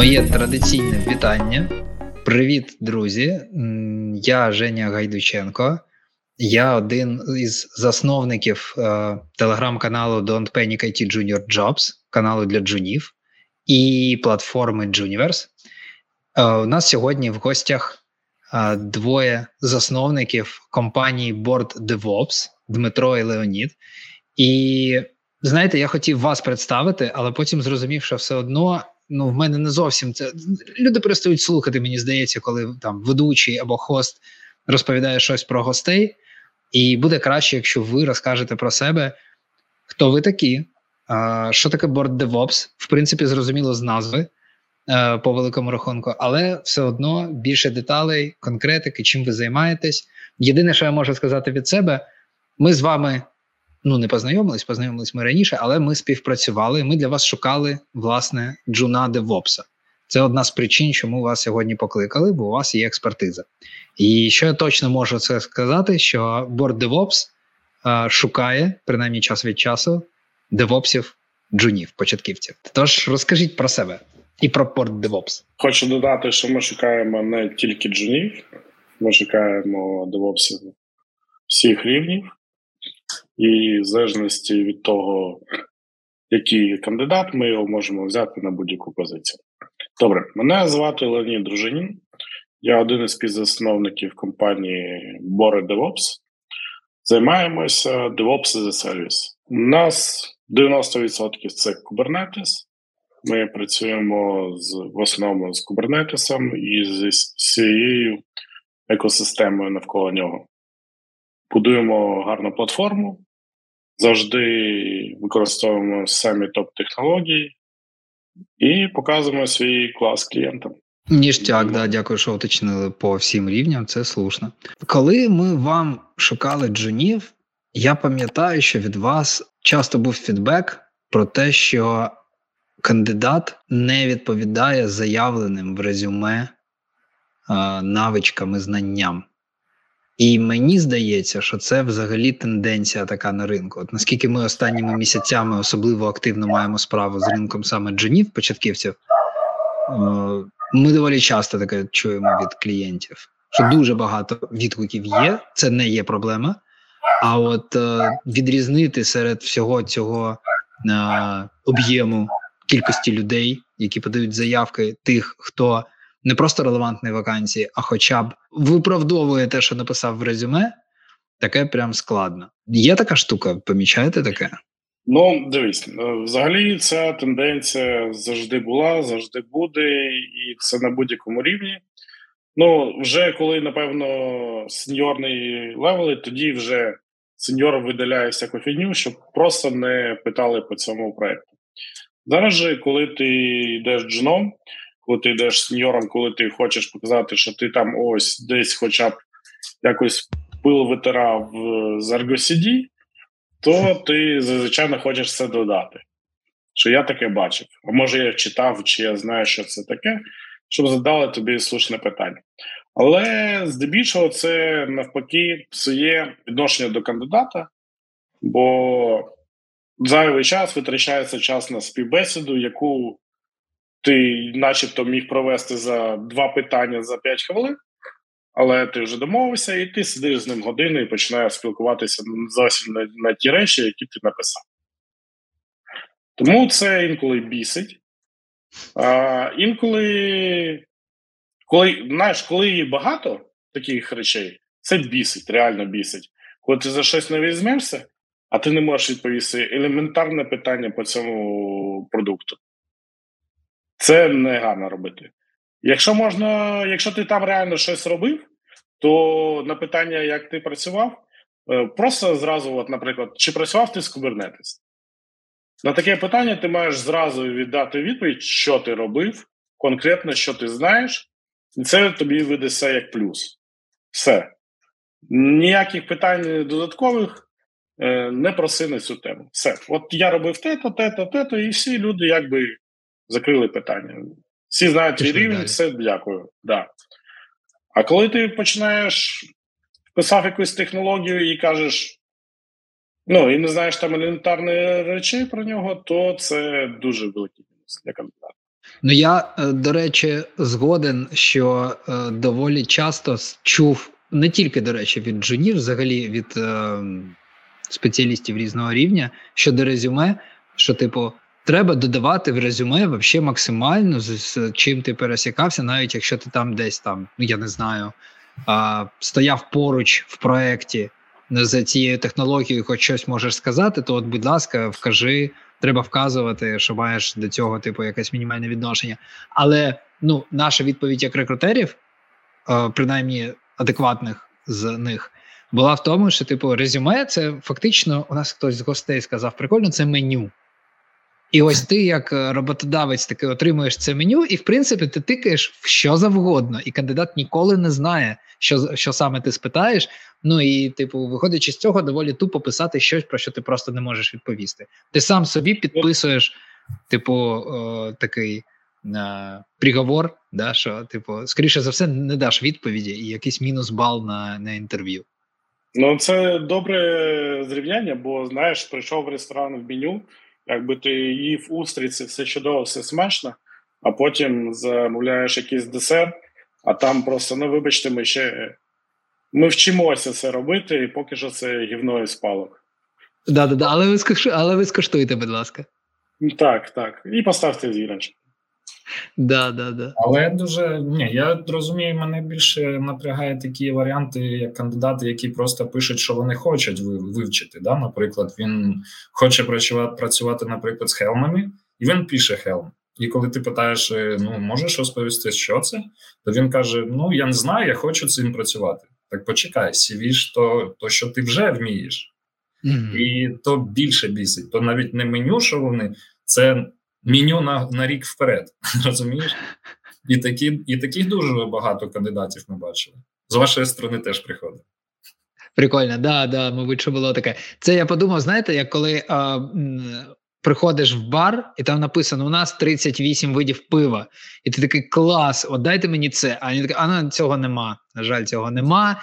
[0.00, 1.68] Моє традиційне вітання.
[2.24, 3.40] Привіт, друзі!
[4.14, 5.80] Я Женя Гайдученко.
[6.38, 13.10] Я один із засновників е, телеграм-каналу Don't Panic IT Junior Jobs, каналу для джунів
[13.66, 15.46] і платформи Juniverse.
[16.36, 17.98] Е, у нас сьогодні в гостях
[18.54, 23.70] е, двоє засновників компанії Board DevOps Дмитро і Леонід.
[24.36, 25.02] І
[25.42, 29.70] знаєте, я хотів вас представити, але потім зрозумів, що все одно ну в мене не
[29.70, 30.32] зовсім це
[30.78, 31.80] люди перестають слухати.
[31.80, 34.20] Мені здається, коли там ведучий або хост
[34.66, 36.16] розповідає щось про гостей,
[36.72, 39.12] і буде краще, якщо ви розкажете про себе,
[39.86, 40.64] хто ви такі,
[41.50, 44.26] що таке Board DevOps, в принципі, зрозуміло з назви.
[44.90, 50.08] Е, по великому рахунку, але все одно більше деталей, конкретики, чим ви займаєтесь.
[50.38, 52.06] Єдине, що я можу сказати від себе,
[52.58, 53.22] ми з вами
[53.84, 56.84] ну не познайомились, познайомились ми раніше, але ми співпрацювали.
[56.84, 59.64] Ми для вас шукали власне джуна DevOps а.
[60.06, 63.44] Це одна з причин, чому вас сьогодні покликали, бо у вас є експертиза.
[63.96, 67.26] І що я точно можу це сказати, що DevOps
[67.86, 70.02] е, шукає принаймні час від часу
[70.50, 71.16] DevOps ів,
[71.54, 72.54] джунів, початківців.
[72.72, 74.00] Тож розкажіть про себе
[74.40, 75.44] і про Board DevOps.
[75.56, 78.44] Хочу додати, що ми шукаємо не тільки джунів,
[79.00, 80.58] ми шукаємо девопсів
[81.46, 82.30] всіх рівнів.
[83.40, 85.40] І в залежності від того,
[86.30, 89.38] який кандидат, ми його можемо взяти на будь-яку позицію.
[90.00, 92.00] Добре, мене звати Леонід Дружинін.
[92.60, 96.20] Я один із співзасновників компанії Bore DevOps.
[97.04, 99.16] Займаємося DevOps as a Service.
[99.46, 102.66] У нас 90% це Kubernetes.
[103.24, 107.02] Ми працюємо з в основному з Kubernetes і з
[107.36, 108.18] всією
[108.88, 110.46] екосистемою навколо нього.
[111.50, 113.18] Будуємо гарну платформу,
[114.00, 117.56] завжди використовуємо самі топ-технології
[118.58, 120.72] і показуємо свій клас клієнтам.
[121.08, 123.86] Ніштяк, да, дякую, що уточнили по всім рівням.
[123.86, 124.52] Це слушно.
[124.86, 127.32] Коли ми вам шукали джунів,
[127.74, 132.10] я пам'ятаю, що від вас часто був фідбек про те, що
[132.82, 136.48] кандидат не відповідає заявленим в резюме
[137.82, 139.24] навичками, знанням.
[140.20, 143.80] І мені здається, що це взагалі тенденція така на ринку.
[143.80, 149.94] От наскільки ми останніми місяцями особливо активно маємо справу з ринком саме джунів, початківців, е,
[150.74, 153.16] ми доволі часто таке чуємо від клієнтів,
[153.50, 156.54] що дуже багато відгуків є, це не є проблема.
[157.22, 160.38] А от е, відрізнити серед всього цього
[160.90, 162.28] е, об'єму
[162.66, 165.84] кількості людей, які подають заявки, тих, хто
[166.24, 170.72] не просто релевантної вакансії, а хоча б виправдовує те, що написав в резюме,
[171.38, 172.50] таке прям складно.
[172.66, 174.50] Є така штука, помічаєте таке?
[175.06, 181.78] Ну, дивись, е, взагалі ця тенденція завжди була, завжди буде, і це на будь-якому рівні.
[182.56, 184.06] Ну, вже коли, напевно,
[184.68, 186.94] сеньорний левели, тоді вже
[187.36, 191.56] сеньор видаляє всяку фігню, щоб просто не питали по цьому проекту.
[192.26, 193.26] Зараз же, коли ти
[193.62, 194.52] йдеш джуном,
[195.10, 199.12] коли ти йдеш сеньором, коли ти хочеш показати, що ти там ось десь, хоча б
[199.82, 200.28] якось
[200.62, 201.50] пил витирав
[201.98, 202.84] з ArgoCD,
[203.60, 206.00] то ти звичайно хочеш це додати.
[206.74, 207.66] Що я таке бачив.
[207.88, 210.20] А може я читав, чи я знаю, що це таке,
[210.68, 212.40] щоб задали тобі слушне питання.
[212.94, 217.68] Але здебільшого це навпаки псує відношення до кандидата,
[218.42, 219.34] бо
[219.98, 223.18] зайвий час витрачається час на співбесіду, яку
[224.02, 227.76] ти, начебто, міг провести за два питання за п'ять хвилин,
[228.52, 233.08] але ти вже домовився, і ти сидиш з ним годину і починаєш спілкуватися зовсім на,
[233.14, 234.62] на ті речі, які ти написав.
[236.34, 237.96] Тому це інколи бісить.
[238.94, 240.84] А, Інколи,
[241.66, 243.40] коли знаєш, коли є багато
[243.72, 246.30] таких речей, це бісить, реально бісить.
[246.60, 248.06] Коли ти за щось не візьмешся,
[248.50, 252.56] а ти не можеш відповісти елементарне питання по цьому продукту.
[254.00, 255.30] Це не гарно робити.
[255.82, 258.46] Якщо можна, якщо ти там реально щось робив,
[258.98, 261.22] то на питання, як ти працював,
[261.72, 264.80] е, просто зразу, от, наприклад, чи працював ти з Kubernetes?
[265.84, 271.30] На таке питання ти маєш зразу віддати відповідь, що ти робив, конкретно, що ти знаєш,
[271.76, 273.60] і це тобі видасться як плюс.
[274.10, 274.52] Все.
[275.30, 277.48] Ніяких питань додаткових
[277.98, 279.48] е, не проси на цю тему.
[279.52, 279.74] Все.
[279.88, 282.66] От я робив те-то, те-то, те-то, і всі люди якби
[283.30, 284.14] закрили питання.
[284.68, 286.48] Всі знають твій рівень, все дякую.
[286.62, 286.86] Да.
[287.94, 289.44] А коли ти починаєш
[290.14, 292.20] писав якусь технологію і кажеш,
[293.26, 294.72] ну і не знаєш там елементарні
[295.02, 298.54] речі про нього, то це дуже великий мінус для кандидата.
[299.02, 305.20] Ну я, е, до речі, згоден, що е, доволі часто чув не тільки, до речі,
[305.20, 306.98] від джунів, взагалі від е,
[307.90, 310.34] спеціалістів різного рівня щодо резюме,
[310.76, 311.32] що, типу,
[311.64, 316.74] треба додавати в резюме вообще максимально, з, з чим ти пересікався, навіть якщо ти там
[316.74, 318.12] десь там, ну я не знаю,
[318.68, 321.10] е, стояв поруч в проєкті
[321.50, 326.94] за цією технологією, хоч щось можеш сказати, то, от, будь ласка, вкажи треба вказувати, що
[326.94, 329.16] маєш до цього типу якесь мінімальне відношення.
[329.50, 331.96] Але ну, наша відповідь як рекрутерів,
[332.70, 335.32] е, принаймні адекватних з них,
[335.72, 339.90] була в тому, що типу резюме це фактично у нас хтось з гостей сказав: прикольно,
[339.90, 340.50] це меню.
[341.52, 345.70] І ось ти, як е, роботодавець, таки отримуєш це меню, і в принципі ти тикаєш
[345.70, 350.08] в що завгодно, і кандидат ніколи не знає, що що саме ти спитаєш.
[350.42, 354.00] Ну і, типу, виходячи з цього, доволі тупо писати щось, про що ти просто не
[354.00, 354.86] можеш відповісти.
[355.12, 356.56] Ти сам собі підписуєш,
[357.08, 358.62] типу, о, такий
[359.04, 364.26] е, приговор, да, що, типу, скоріше за все, не даш відповіді і якийсь мінус бал
[364.26, 365.24] на, на інтерв'ю.
[365.94, 370.22] Ну, це добре зрівняння, бо знаєш, прийшов в ресторан в меню,
[370.74, 373.54] якби ти їв устриці, все чудово, все смачно,
[374.02, 376.34] а потім замовляєш якийсь десерт,
[376.84, 378.74] а там просто, ну вибачте, ми ще
[379.52, 382.84] ми вчимося це робити, і поки що це гівно і спалок.
[383.46, 385.84] Да, да, да, але ви скоштуйте, але ви скуштуєте, будь ласка.
[386.58, 387.22] Так, так.
[387.32, 388.34] І поставте зірончик.
[389.36, 390.12] Да, да, да.
[390.16, 396.18] Але дуже ні, я розумію, мене більше напрягає такі варіанти, як кандидати, які просто пишуть,
[396.18, 397.78] що вони хочуть вивчити.
[397.82, 397.98] Да?
[397.98, 399.02] Наприклад, він
[399.32, 399.64] хоче
[400.18, 402.90] працювати, наприклад, з хелмами, і він пише хелм.
[403.18, 406.02] І коли ти питаєш, е, ну можеш розповісти, що це,
[406.44, 409.06] то він каже: Ну я не знаю, я хочу цим працювати.
[409.30, 412.32] Так почекай, CV то, то що ти вже вмієш,
[412.84, 413.16] mm-hmm.
[413.16, 414.70] і то більше бісить.
[414.72, 416.14] То навіть не меню, що вони
[416.44, 416.86] це
[417.22, 418.66] меню на на рік вперед.
[419.04, 419.56] Розумієш?
[420.28, 423.16] І такі, і таких дуже багато кандидатів ми бачили.
[423.48, 424.82] З вашої сторони теж приходить.
[425.76, 427.54] Прикольно, да, да, мабуть, що було таке.
[427.80, 429.58] Це я подумав, знаєте, як коли а,
[430.62, 434.26] приходиш в бар, і там написано: у нас 38 видів пива,
[434.64, 436.58] і ти такий клас, от дайте мені це.
[436.60, 437.98] А вони такі, а ну, цього нема.
[438.14, 439.20] На жаль, цього нема.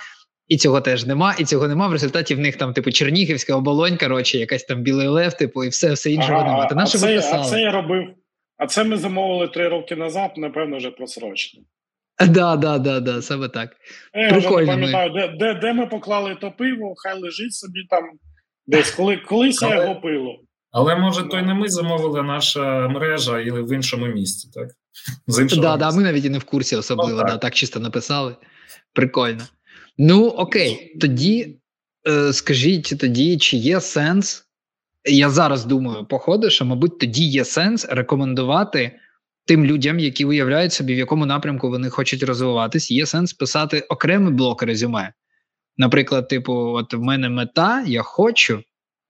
[0.48, 1.88] І цього теж нема, і цього нема.
[1.88, 5.70] В результаті в них там, типу, Чернігівська оболонь, коротше, якась там білий лев, типу, і
[5.70, 6.68] все все іншого ага, немає.
[6.70, 8.04] А, а, це, а це я робив.
[8.58, 11.64] А це ми замовили три роки назад, напевно, вже просрочено.
[12.28, 13.76] Да, да, да, да, саме так.
[14.14, 18.04] Я вже не пам'ятаю, де, де де, ми поклали то пиво, хай лежить собі там
[18.68, 20.36] десь, коли колись я його пило.
[20.72, 24.68] Але може, то й не ми замовили наша мережа і в іншому місці, так?
[25.28, 25.90] З іншого да, місця.
[25.90, 27.28] да, ми навіть і не в курсі особливо, ну, так.
[27.28, 28.36] Да, так чисто написали.
[28.94, 29.44] Прикольно.
[29.98, 31.58] Ну, окей, тоді
[32.08, 34.44] е, скажіть тоді, чи є сенс?
[35.06, 39.00] Я зараз думаю, походу, що, мабуть, тоді є сенс рекомендувати
[39.46, 44.34] тим людям, які уявляють собі, в якому напрямку вони хочуть розвиватись, є сенс писати окремий
[44.34, 45.14] блок резюме.
[45.78, 48.64] Наприклад, типу, от в мене мета, я хочу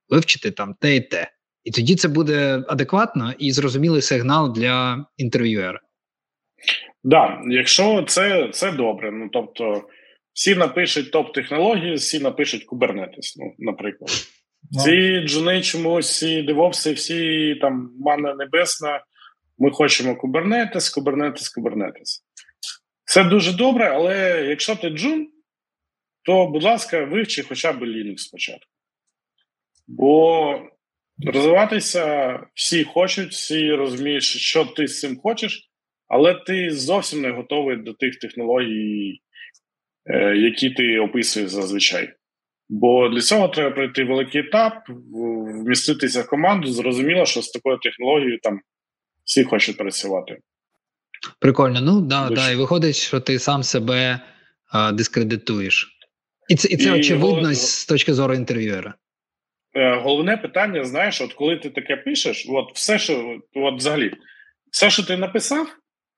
[0.09, 1.31] вивчити там те і те.
[1.63, 5.79] І тоді це буде адекватно і зрозумілий сигнал для інтерв'юера.
[5.79, 5.81] Так,
[7.03, 9.11] да, якщо це це добре.
[9.11, 9.83] Ну тобто,
[10.37, 14.11] всі напишуть топ-технології, всі напишуть Kubernetes, ну, наприклад.
[14.71, 14.83] No.
[14.83, 19.03] Ці джуни чомусь, всі девопси, всі там мана небесна.
[19.57, 22.21] Ми хочемо Kubernetes, Kubernetes, Kubernetes.
[23.05, 25.27] Це дуже добре, але якщо ти джун,
[26.21, 28.71] то, будь ласка, вивчи хоча б Linux спочатку.
[29.87, 30.61] Бо
[31.25, 35.69] Розвиватися всі хочуть, всі розуміють, що ти з цим хочеш,
[36.07, 39.21] але ти зовсім не готовий до тих технологій,
[40.35, 42.13] які ти описуєш зазвичай.
[42.69, 44.73] Бо для цього треба пройти великий етап,
[45.63, 46.67] вміститися в команду.
[46.67, 48.59] Зрозуміло, що з такою технологією там
[49.23, 50.37] всі хочуть працювати.
[51.39, 54.19] Прикольно, ну да, да, і виходить, що ти сам себе
[54.71, 55.97] а, дискредитуєш.
[56.49, 58.93] І це і це і очевидно з точки зору інтерв'юера.
[59.75, 64.11] Е, головне питання, знаєш, от коли ти таке пишеш, от все, що от взагалі,
[64.71, 65.67] все, що ти написав,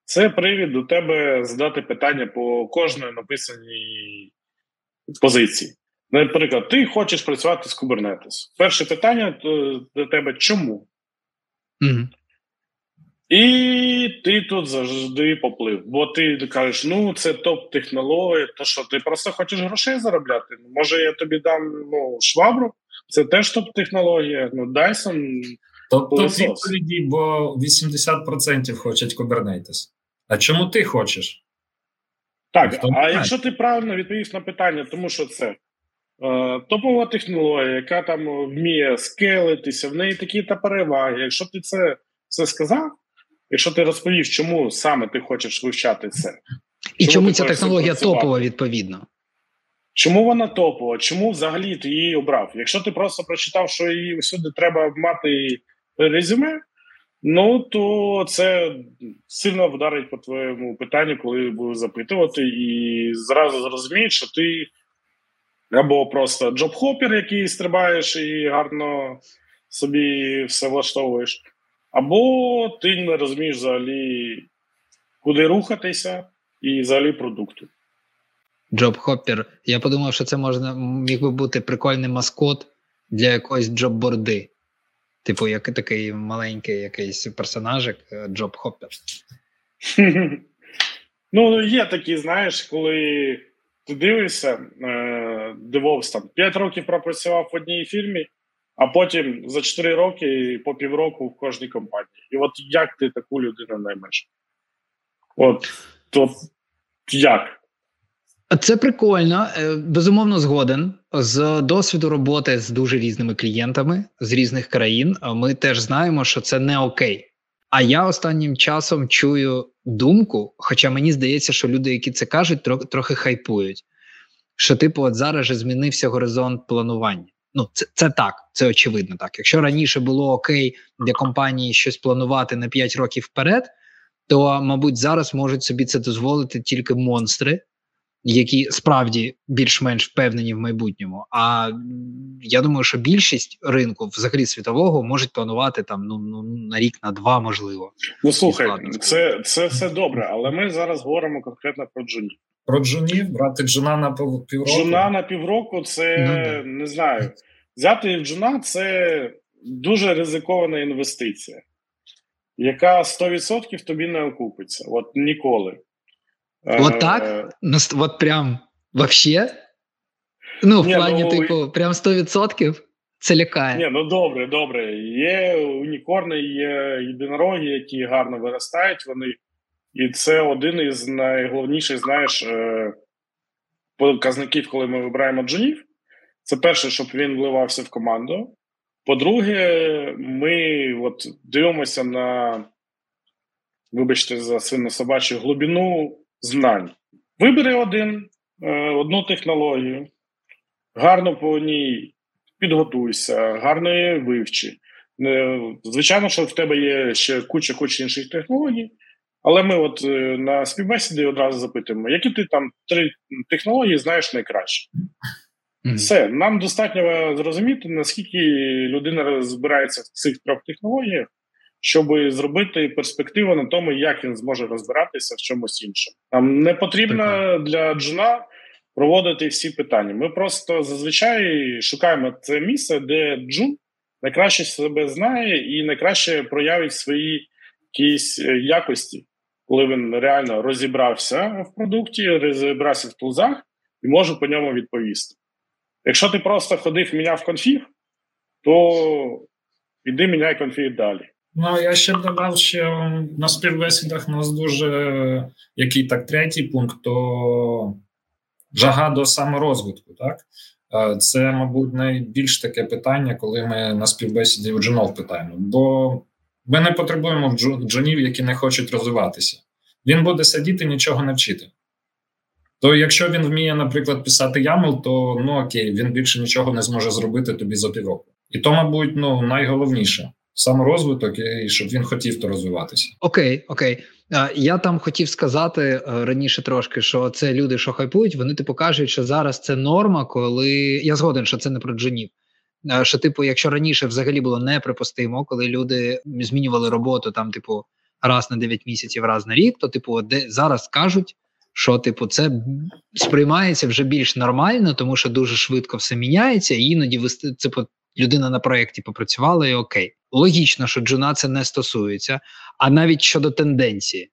[0.10, 4.32] це привід до тебе задати питання по кожної написаній
[5.22, 5.74] позиції.
[6.12, 8.54] Наприклад, ти хочеш працювати з Kubernetes.
[8.58, 9.40] Перше питання
[9.96, 10.88] до тебе чому?
[11.86, 12.08] Mm-hmm.
[13.30, 15.84] І ти тут завжди поплив.
[15.86, 20.56] Бо ти кажеш, ну це топ-технологія, то що ти просто хочеш грошей заробляти?
[20.76, 21.62] Може, я тобі дам
[21.92, 22.74] ну, швабру?
[23.08, 24.50] Це теж топ-технологія.
[24.54, 25.42] Ну, Dyson.
[25.92, 29.99] Тобто відповіді, бо 80% хочуть Kubernetes.
[30.30, 31.46] А чому ти хочеш?
[32.54, 35.56] Так, а якщо ти правильно відповіш на питання, тому що це е,
[36.70, 41.22] топова технологія, яка там вміє скелитися, в неї такі та переваги.
[41.22, 42.92] Якщо ти це, це сказав,
[43.50, 46.40] якщо ти розповів, чому саме ти хочеш вивчати це,
[46.98, 49.08] і чому, чому ця технологія топова відповідно?
[49.94, 50.98] Чому вона топова?
[50.98, 52.52] Чому взагалі ти її обрав?
[52.56, 55.58] Якщо ти просто прочитав, що її всюди треба мати
[55.98, 56.60] резюме,
[57.24, 58.76] ну то це
[59.28, 64.68] сильно вдарить по твоєму питанню, коли буду запитувати, і зразу зрозуміють, що ти
[65.72, 69.20] або просто джоб-хопер, який стрибаєш і гарно
[69.70, 71.42] собі все влаштовуєш,
[71.92, 74.44] або ти не розумієш взагалі,
[75.20, 76.24] куди рухатися
[76.62, 77.68] і взагалі продукту.
[78.74, 79.46] Джоб-хоппер.
[79.66, 82.68] Я подумав, що це можна міг би бути прикольний маскот
[83.10, 84.50] для якоїсь джоб-борди.
[85.24, 88.90] Типу, як такий маленький якийсь персонажик, е, джоб-хоппер.
[91.34, 93.40] Ну, є такі, знаєш, коли
[93.84, 98.28] ти дивишся, е, дивовсь там 5 років пропрацював в одній фірмі,
[98.76, 102.28] а потім за 4 роки по півроку в кожній компанії.
[102.32, 104.30] І от як ти таку людину наймеш?
[105.36, 105.70] От,
[106.10, 106.30] то
[107.12, 107.59] як?
[108.58, 115.16] Це прикольно, е, безумовно, згоден з досвіду роботи з дуже різними клієнтами з різних країн.
[115.36, 117.26] Ми теж знаємо, що це не окей.
[117.70, 123.16] А я останнім часом чую думку, хоча мені здається, що люди, які це кажуть, трохи
[123.16, 123.84] хайпують.
[124.56, 127.26] Що, типу, от зараз же змінився горизонт планування.
[127.54, 129.38] Ну, це це так, це очевидно так.
[129.38, 133.64] Якщо раніше було окей для компанії щось планувати на 5 років вперед,
[134.28, 137.62] то мабуть зараз можуть собі це дозволити тільки монстри
[138.24, 141.26] які справді більш-менш впевнені в майбутньому.
[141.32, 141.70] А
[142.42, 147.12] я думаю, що більшість ринку, взагалі світового, можуть планувати там ну ну на рік, на
[147.12, 147.92] два, можливо.
[148.24, 152.38] Ну слухай, це це все добре, але ми зараз говоримо конкретно про джунів.
[152.66, 154.12] Про джунів брати джуна на
[154.48, 154.72] півроку?
[154.72, 156.18] Джуна на півроку це
[156.66, 157.32] ну, не знаю.
[157.78, 159.32] Взяти джуна це
[159.64, 161.62] дуже ризикована інвестиція,
[162.58, 164.86] яка 100% тобі не окупиться.
[164.88, 165.78] От ніколи.
[166.64, 167.24] Вот так?
[167.24, 168.60] Э, ну, вот прям
[168.94, 169.52] вообще?
[170.64, 172.82] Ну, в Ні, плані, ну, типу, прям 100%?
[173.20, 173.78] Це лякає.
[173.78, 174.96] Ні, ну добре, добре.
[175.02, 179.26] Є унікорни, є єдинороги, які гарно виростають вони.
[179.94, 182.94] І це один із найголовніших, знаєш, е,
[183.98, 185.86] показників, коли ми вибираємо джунів.
[186.44, 188.56] Це перше, щоб він вливався в команду.
[189.06, 192.66] По-друге, ми от дивимося на,
[193.92, 196.92] вибачте, за свинно собачу глибину знань.
[197.40, 198.30] Вибери один,
[198.64, 200.08] е, одну технологію,
[200.96, 202.14] гарно по ній
[202.60, 204.78] підготуйся, гарно її вивчи.
[205.26, 208.92] Е, звичайно, що в тебе є ще куча куча інших технологій,
[209.42, 213.12] але ми от е, на співбесіді одразу запитуємо, які ти там три
[213.50, 214.90] технології знаєш найкраще.
[215.86, 215.96] Mm-hmm.
[215.96, 218.38] Все, нам достатньо зрозуміти, наскільки
[218.88, 221.28] людина розбирається в цих трьох технологіях,
[221.82, 226.16] щоб зробити перспективу на тому, як він зможе розбиратися в чомусь іншому.
[226.32, 228.46] Нам не потрібно для джуна
[228.96, 230.14] проводити всі питання.
[230.14, 233.78] Ми просто зазвичай шукаємо це місце, де джун
[234.22, 237.48] найкраще себе знає і найкраще проявить свої
[237.94, 239.26] якісь е, якості,
[239.66, 243.64] коли він реально розібрався в продукті, розібрався в тулзах
[244.04, 245.36] і може по ньому відповісти.
[246.06, 247.82] Якщо ти просто ходив, міняв конфіг,
[248.64, 249.42] то
[250.06, 251.30] іди міняй конфіг далі.
[251.56, 257.96] Ну, я ще додав, що на співбесідах у нас дуже який так третій пункт, то
[258.74, 260.14] жага до саморозвитку.
[260.14, 260.38] Так?
[261.20, 265.56] Це, мабуть, найбільш таке питання, коли ми на співбесіді у джунов питаємо.
[265.58, 266.14] Бо
[266.66, 269.58] ми не потребуємо джунів, які не хочуть розвиватися.
[270.06, 271.66] Він буде сидіти, нічого не вчити.
[272.82, 277.12] То якщо він вміє, наприклад, писати YAML, то ну окей, він більше нічого не зможе
[277.12, 278.26] зробити тобі за півроку.
[278.50, 283.10] І то, мабуть, ну найголовніше саморозвиток і щоб він хотів то розвиватися.
[283.20, 284.04] Окей, окей.
[284.56, 289.10] Я там хотів сказати е, раніше трошки, що це люди, що хайпують, вони типу кажуть,
[289.10, 290.72] що зараз це норма, коли
[291.04, 292.30] я згоден, що це не про джунів.
[293.02, 297.84] Що, типу, якщо раніше взагалі було неприпустимо, коли люди змінювали роботу там, типу,
[298.22, 301.36] раз на 9 місяців, раз на рік, то типу, де зараз кажуть,
[301.74, 302.52] що типу, це
[303.14, 307.22] сприймається вже більш нормально, тому що дуже швидко все міняється, і іноді
[307.60, 307.88] типу,
[308.18, 310.16] людина на проєкті попрацювала і окей.
[310.32, 312.40] Логічно, що джуна це не стосується,
[312.78, 314.32] а навіть щодо тенденції.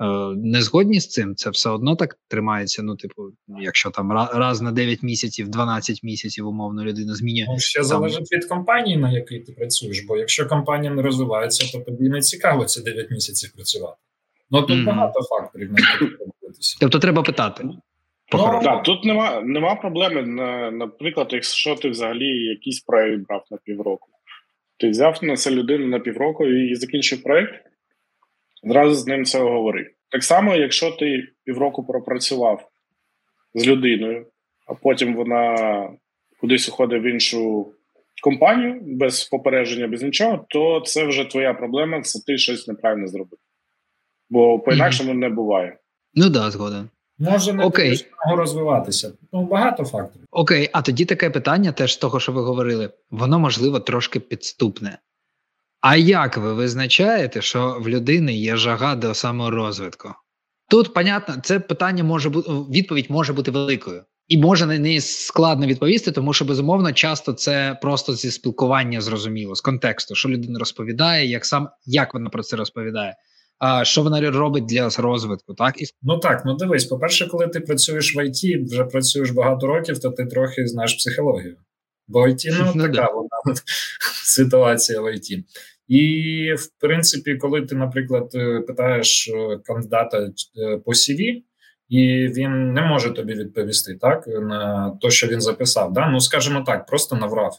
[0.00, 0.06] Е,
[0.36, 2.82] не згодні з цим, це все одно так тримається.
[2.82, 3.22] Ну, типу,
[3.60, 7.46] якщо там раз на 9 місяців, 12 місяців, умовно, людина змінює.
[7.48, 7.88] Ну, ще там...
[7.88, 12.20] залежить від компанії, на якій ти працюєш, бо якщо компанія не розвивається, то тобі не
[12.20, 13.96] цікаво ці 9 місяців працювати.
[14.50, 14.84] Ну тут mm-hmm.
[14.84, 15.78] багато факторів на
[16.80, 17.64] Тобто треба питати.
[17.64, 20.22] Ну, так, Тут нема нема проблеми.
[20.72, 24.08] Наприклад, якщо ти взагалі якийсь проєкт брав на півроку,
[24.80, 27.54] ти взяв на це людину на півроку і закінчив проєкт,
[28.62, 29.86] зразу з ним це оговорив.
[30.10, 32.68] Так само, якщо ти півроку пропрацював
[33.54, 34.26] з людиною,
[34.66, 35.88] а потім вона
[36.40, 37.72] кудись уходить в іншу
[38.22, 43.38] компанію без попередження, без нічого, то це вже твоя проблема, це ти щось неправильно зробив.
[44.30, 45.78] Бо по-інакшому не буває.
[46.14, 46.88] Ну да, згоден.
[47.20, 48.06] Може не Окей.
[48.36, 49.12] розвиватися.
[49.32, 50.26] Ну, багато факторів.
[50.30, 54.98] Окей, а тоді таке питання, теж з того, що ви говорили, воно можливо трошки підступне.
[55.80, 60.08] А як ви визначаєте, що в людини є жага до саморозвитку?
[60.70, 65.66] Тут, понятно, це питання може бути відповідь може бути великою, і може на неї складно
[65.66, 71.26] відповісти, тому що безумовно часто це просто зі спілкування зрозуміло, з контексту, що людина розповідає,
[71.26, 73.16] як сам як вона про це розповідає.
[73.60, 76.42] А що вона робить для розвитку, так і ну так.
[76.44, 80.26] Ну дивись, по перше, коли ти працюєш в ІТ, вже працюєш багато років, то ти
[80.26, 81.56] трохи знаєш психологію.
[82.08, 83.28] Бо ІТ, ну, ну така вона
[84.24, 85.44] ситуація в ІТ.
[85.88, 88.30] І в принципі, коли ти, наприклад,
[88.66, 89.30] питаєш
[89.64, 90.30] кандидата
[90.84, 91.42] по CV,
[91.88, 95.92] і він не може тобі відповісти так на те, що він записав.
[95.92, 96.08] Да?
[96.08, 97.58] Ну скажімо так, просто наврав.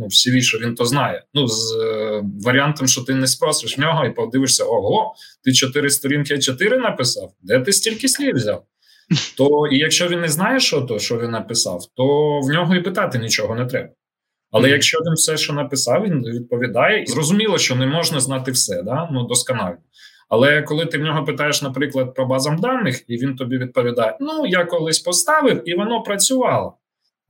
[0.00, 1.24] Ну, в CV, що він то знає.
[1.34, 5.14] Ну, з е, варіантом, що ти не спросиш в нього і подивишся: ого,
[5.44, 7.32] ти чотири сторінки чотири написав?
[7.42, 8.62] Де ти стільки слів взяв?
[9.36, 12.04] То і якщо він не знає, що то, що він написав, то
[12.40, 13.88] в нього і питати нічого не треба.
[14.50, 14.72] Але mm-hmm.
[14.72, 19.08] якщо він все, що написав, він відповідає, зрозуміло, що не можна знати все, да?
[19.12, 19.78] ну досконально.
[20.28, 24.46] Але коли ти в нього питаєш, наприклад, про базам даних, і він тобі відповідає: Ну,
[24.46, 26.76] я колись поставив, і воно працювало.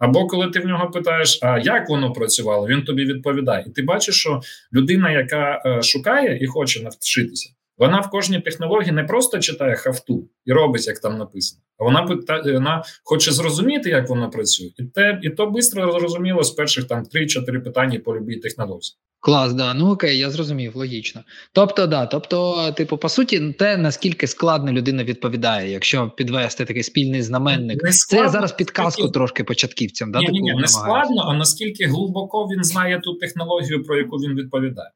[0.00, 3.64] Або коли ти в нього питаєш, а як воно працювало, він тобі відповідає.
[3.68, 4.40] І ти бачиш, що
[4.72, 10.28] людина, яка е, шукає і хоче навчитися, вона в кожній технології не просто читає хафту
[10.44, 14.84] і робить, як там написано, а вона питає, вона хоче зрозуміти, як воно працює, і
[14.84, 18.92] те, і то швидко зрозуміло з перших там 3-4 питання по любій технології.
[19.22, 21.20] Клас, да, ну окей, я зрозумів, логічно.
[21.52, 27.22] Тобто, да, тобто, типу, по суті, те наскільки складно людина відповідає, якщо підвести такий спільний
[27.22, 29.10] знаменник, не складно, це зараз підказку наскільки...
[29.10, 30.08] трошки початківцям.
[30.08, 34.16] Ні, да, ні, ні, не складно, а наскільки глибоко він знає ту технологію, про яку
[34.16, 34.90] він відповідає.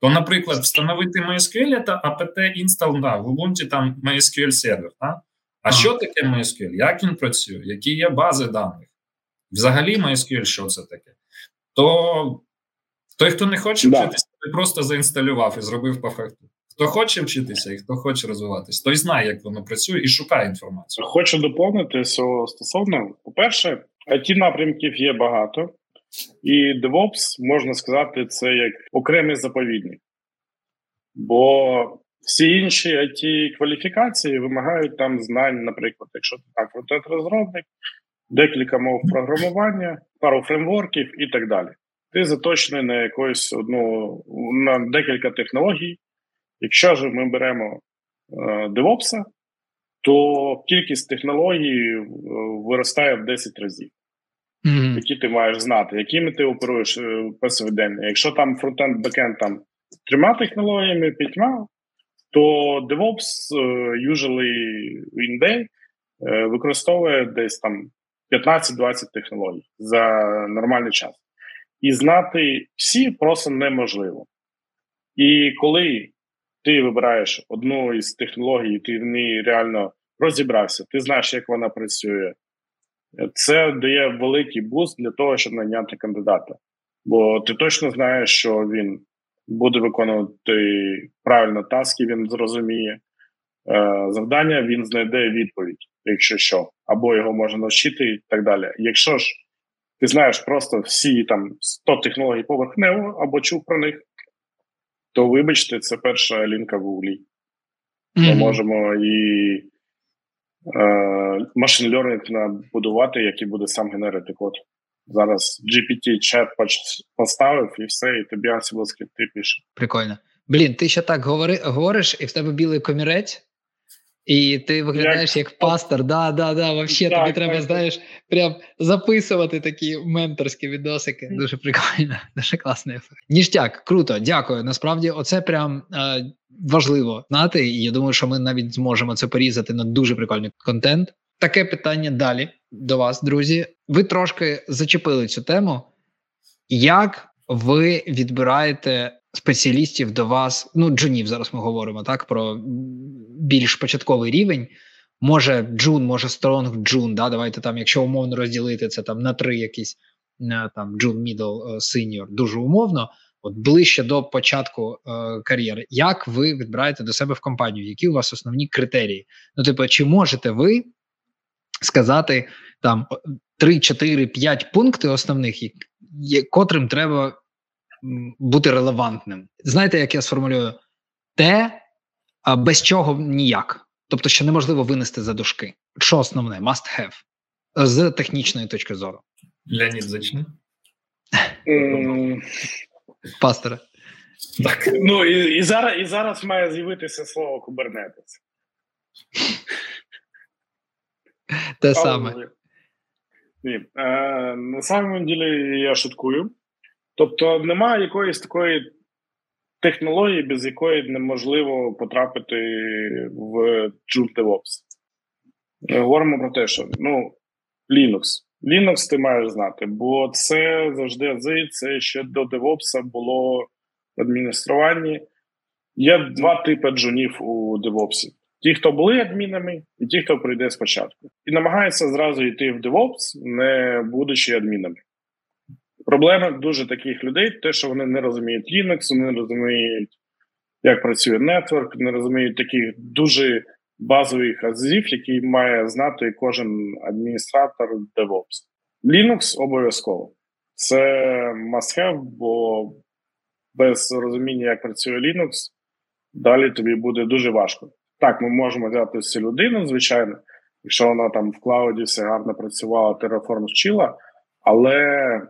[0.00, 4.90] То, наприклад, встановити MySQL та apt install, да, в Ubuntu там MySQL сервер.
[5.00, 5.20] Да?
[5.62, 6.70] А що таке MySQL?
[6.72, 7.60] Як він працює?
[7.64, 8.88] Які є бази даних?
[9.52, 11.10] Взагалі, MySQL, що це таке?
[11.74, 12.40] То
[13.18, 14.00] той, хто не хоче да.
[14.00, 16.48] вчитися, той просто заінсталював і зробив по факту.
[16.70, 21.06] Хто хоче вчитися і хто хоче розвиватися, той знає, як воно працює, і шукає інформацію.
[21.06, 23.10] Хочу доповнити стосовно.
[23.24, 25.70] По-перше, it напрямків є багато,
[26.42, 30.00] і DevOps, можна сказати, це як окремий заповідник.
[31.14, 37.64] Бо всі інші it кваліфікації вимагають там знань, наприклад, якщо ти там фронтенд розробник,
[38.30, 41.68] декілька мов програмування, пару фреймворків і так далі
[42.12, 45.98] ти заточений на якусь одну на декілька технологій.
[46.60, 47.80] Якщо ж ми беремо
[48.32, 49.24] е, DevOps,
[50.00, 52.06] то кількість технологій е,
[52.68, 53.88] виростає в 10 разів,
[54.66, 54.94] mm-hmm.
[54.94, 58.06] які ти маєш знати, якими ти оперуєш е, повсякденно.
[58.06, 59.60] Якщо там фронтенд, бекенд там
[60.10, 61.66] трьома технологіями, п'ятьма,
[62.32, 62.40] то
[62.90, 64.52] DevOps uh, usually
[65.16, 65.66] in day
[66.20, 67.90] uh, використовує десь там
[68.46, 71.12] 15-20 технологій за нормальний час
[71.80, 74.26] і знати всі просто неможливо.
[75.16, 76.08] І коли
[76.64, 82.32] ти вибираєш одну із технологій, ти в ній реально розібрався, ти знаєш, як вона працює,
[83.34, 86.54] це дає великий буст для того, щоб найняти кандидата.
[87.04, 89.00] Бо ти точно знаєш, що він
[89.48, 90.52] буде виконувати
[91.24, 92.98] правильно таски, він зрозуміє е,
[94.10, 98.72] завдання, він знайде відповідь, якщо що, або його можна навчити, і так далі.
[98.78, 99.26] Якщо ж
[100.00, 104.02] ти знаєш просто всі там 100 технологій поверхнево або чув про них,
[105.12, 107.18] то вибачте, це перша лінка в Гуглі.
[108.16, 108.34] Mm-hmm.
[108.34, 109.62] Можемо і
[111.54, 114.52] машин learning набудувати, який буде сам генерити код.
[115.06, 116.48] Зараз GPT чат
[117.16, 119.62] поставив і все, і тобі Ansible ти пише.
[119.74, 120.18] Прикольно.
[120.48, 123.47] Блін, ти ще так говори, говориш, і в тебе білий комірець.
[124.28, 128.00] І ти виглядаєш як, як пастор, да, да, да, вообще так, тобі треба, так, знаєш,
[128.30, 131.28] прям записувати такі менторські відосики.
[131.32, 133.20] Дуже прикольно, дуже класний ефект.
[133.28, 134.64] Ніштяк, круто, дякую.
[134.64, 136.24] Насправді, оце прям е,
[136.70, 137.68] важливо знати.
[137.68, 141.14] І я думаю, що ми навіть зможемо це порізати на дуже прикольний контент.
[141.38, 143.66] Таке питання далі до вас, друзі.
[143.88, 145.82] Ви трошки зачепили цю тему.
[146.68, 152.60] Як ви відбираєте спеціалістів до вас, ну джунів зараз ми говоримо так про
[153.40, 154.68] більш початковий рівень.
[155.20, 157.14] Може джун, може strong джун.
[157.14, 159.96] Да, давайте там, якщо умовно розділити це там на три якісь
[160.74, 163.10] там junior, middle, senior, дуже умовно.
[163.42, 167.88] от ближче до початку е, кар'єри, як ви відбираєте до себе в компанію?
[167.88, 169.26] Які у вас основні критерії?
[169.56, 170.84] Ну, типу, чи можете ви
[171.82, 172.48] сказати
[172.82, 173.06] там
[173.56, 175.56] 3, 4, 5 пункти основних,
[176.50, 177.40] котрим треба
[178.38, 179.48] бути релевантним?
[179.64, 180.72] Знаєте, як я сформулюю?
[181.34, 181.82] Те,
[182.56, 183.88] без чого ніяк.
[184.08, 185.74] Тобто, що неможливо винести за дужки.
[186.00, 187.12] Що основне, must have
[187.76, 189.20] з технічної точки зору.
[189.66, 190.44] Леонід зачни.
[193.40, 193.78] Пастора.
[194.64, 194.88] Так.
[194.92, 198.42] Ну і і, зараз і зараз має з'явитися слово кубернетець.
[201.80, 202.48] Те саме.
[203.62, 203.74] Ні.
[203.96, 206.50] Е, На самом ділі я шуткую.
[207.18, 208.92] Тобто, немає якоїсь такої
[209.82, 212.56] технології, без якої неможливо потрапити
[213.32, 213.54] в
[213.88, 214.82] Joule DevOps.
[216.00, 217.32] Говоримо про те, що ну,
[217.90, 218.22] Linux.
[218.62, 223.66] Linux ти маєш знати, бо це завжди ази, це ще до DevOps було
[224.16, 225.20] в адмініструванні.
[225.96, 228.32] Є два типи джунів у DevOps.
[228.60, 231.30] Ті, хто були адмінами, і ті, хто прийде спочатку.
[231.46, 234.96] І намагаються зразу йти в DevOps, не будучи адмінами.
[236.08, 240.10] Проблема дуже таких людей, те, що вони не розуміють Linux, вони не розуміють,
[240.82, 243.62] як працює нетворк, не розуміють таких дуже
[243.98, 248.56] базових азів, які має знати кожен адміністратор DevOps.
[249.04, 250.32] Linux обов'язково.
[250.74, 251.00] Це
[251.74, 252.82] must have, бо
[253.74, 255.50] без розуміння, як працює Linux,
[256.34, 257.90] далі тобі буде дуже важко.
[258.20, 260.38] Так, ми можемо взяти всю людину, звичайно,
[260.84, 264.16] якщо вона там в клауді все гарно працювала, Terraform вчила,
[264.60, 265.40] але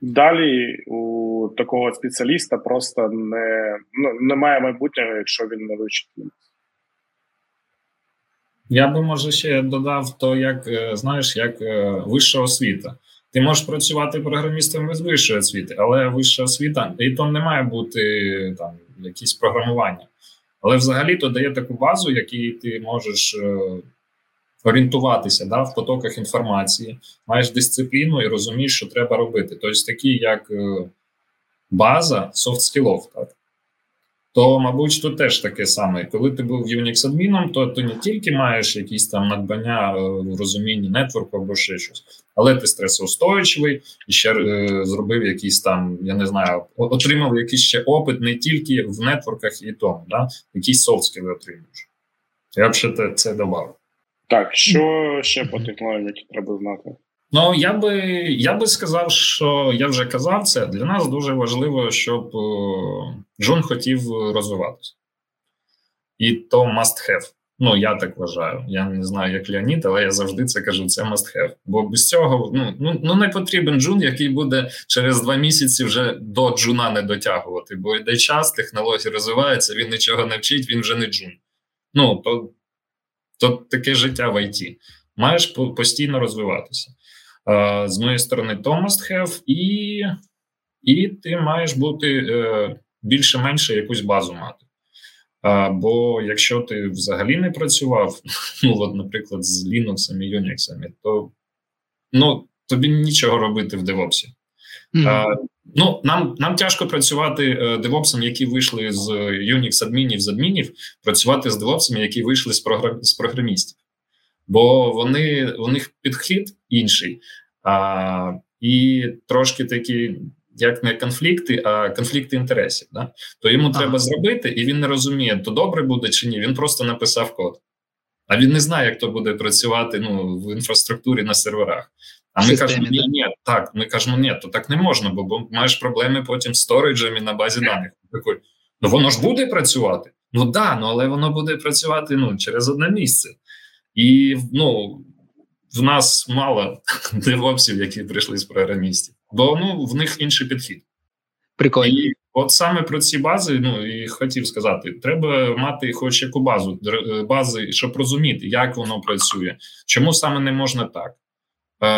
[0.00, 6.08] далі у такого спеціаліста просто не, ну, немає майбутнього, якщо він не вивчить
[8.68, 12.96] Я би може ще додав то, як е, знаєш, як е, вища освіта.
[13.32, 18.00] Ти можеш працювати програмістом без вищої освіти, але вища освіта, і то не має бути
[18.58, 20.06] там якісь програмування.
[20.60, 23.58] Але взагалі то дає таку базу, якій ти можеш е,
[24.66, 29.58] орієнтуватися да, в потоках інформації, маєш дисципліну і розумієш, що треба робити.
[29.62, 30.52] Тобто, такі як
[31.70, 33.36] база софт-скілов, так
[34.36, 36.04] то, мабуть, тут теж таке саме.
[36.04, 40.36] Коли ти був Unix адміном, то ти не тільки маєш якісь там надбання е, в
[40.38, 46.14] розумінні нетворку або ще щось, але ти стресоустойчивий і ще е, зробив якийсь там, я
[46.14, 50.28] не знаю, отримав якийсь ще опит не тільки в нетворках і тому, да?
[50.54, 51.90] якісь софтскіли отримуєш.
[52.56, 53.75] Я б ще це, це додав.
[54.28, 56.96] Так, що ще по технологіям, які треба знати?
[57.32, 60.66] Ну я би я би сказав, що я вже казав це.
[60.66, 62.30] Для нас дуже важливо, щоб
[63.40, 64.00] Джун хотів
[64.34, 64.94] розвиватися.
[66.18, 67.32] І то must have.
[67.58, 68.64] Ну, я так вважаю.
[68.68, 71.50] Я не знаю, як Леонід, але я завжди це кажу: це must have.
[71.64, 76.18] Бо без цього ну, ну, ну не потрібен джун, який буде через два місяці вже
[76.20, 77.76] до джуна не дотягувати.
[77.76, 81.32] Бо йде час, технології розвиваються, він нічого не вчить, він вже не джун.
[81.94, 82.50] Ну, то,
[83.40, 84.78] то таке життя в ІТ.
[85.16, 85.46] Маєш
[85.76, 86.90] постійно розвиватися.
[87.86, 90.02] З моєї сторони, то must have, і
[90.82, 94.66] і ти маєш бути е, більше-менше якусь базу мати.
[95.72, 98.20] Бо якщо ти взагалі не працював,
[98.64, 101.30] ну от, наприклад, з Linux і Unix, то
[102.12, 104.24] ну, тобі нічого робити в DevOps.
[104.94, 105.24] Mm-hmm.
[105.74, 109.08] Ну, нам нам тяжко працювати девопсом, які вийшли з
[109.54, 110.70] Unix адмінів з адмінів,
[111.04, 113.76] працювати з девопсами, які вийшли з програм, з програмістів
[114.46, 117.20] бо вони у них підхід інший,
[117.62, 120.16] а, і трошки такі.
[120.58, 123.12] Як не конфлікти, а конфлікти інтересів, да?
[123.42, 123.78] то йому ага.
[123.78, 126.40] треба зробити, і він не розуміє, то добре буде чи ні.
[126.40, 127.60] Він просто написав код,
[128.26, 131.92] а він не знає, як то буде працювати ну, в інфраструктурі на серверах.
[132.36, 133.74] А ми Системі, кажемо, ні, ні, так.
[133.74, 137.32] Ми кажемо, ні, то так не можна, бо, маєш проблеми потім з сториджем і на
[137.32, 137.92] базі даних.
[138.12, 138.42] Такий,
[138.80, 140.10] ну воно ж буде працювати.
[140.32, 143.28] Ну да, ну але воно буде працювати ну, через одне місце.
[143.94, 144.98] І ну,
[145.78, 150.82] в нас мало девопсів, які прийшли з програмістів, бо ну, в них інший підхід.
[151.56, 151.98] Прикольно.
[151.98, 156.80] І от саме про ці бази, ну і хотів сказати, треба мати хоч яку базу,
[157.28, 161.14] бази, щоб розуміти, як воно працює, чому саме не можна так.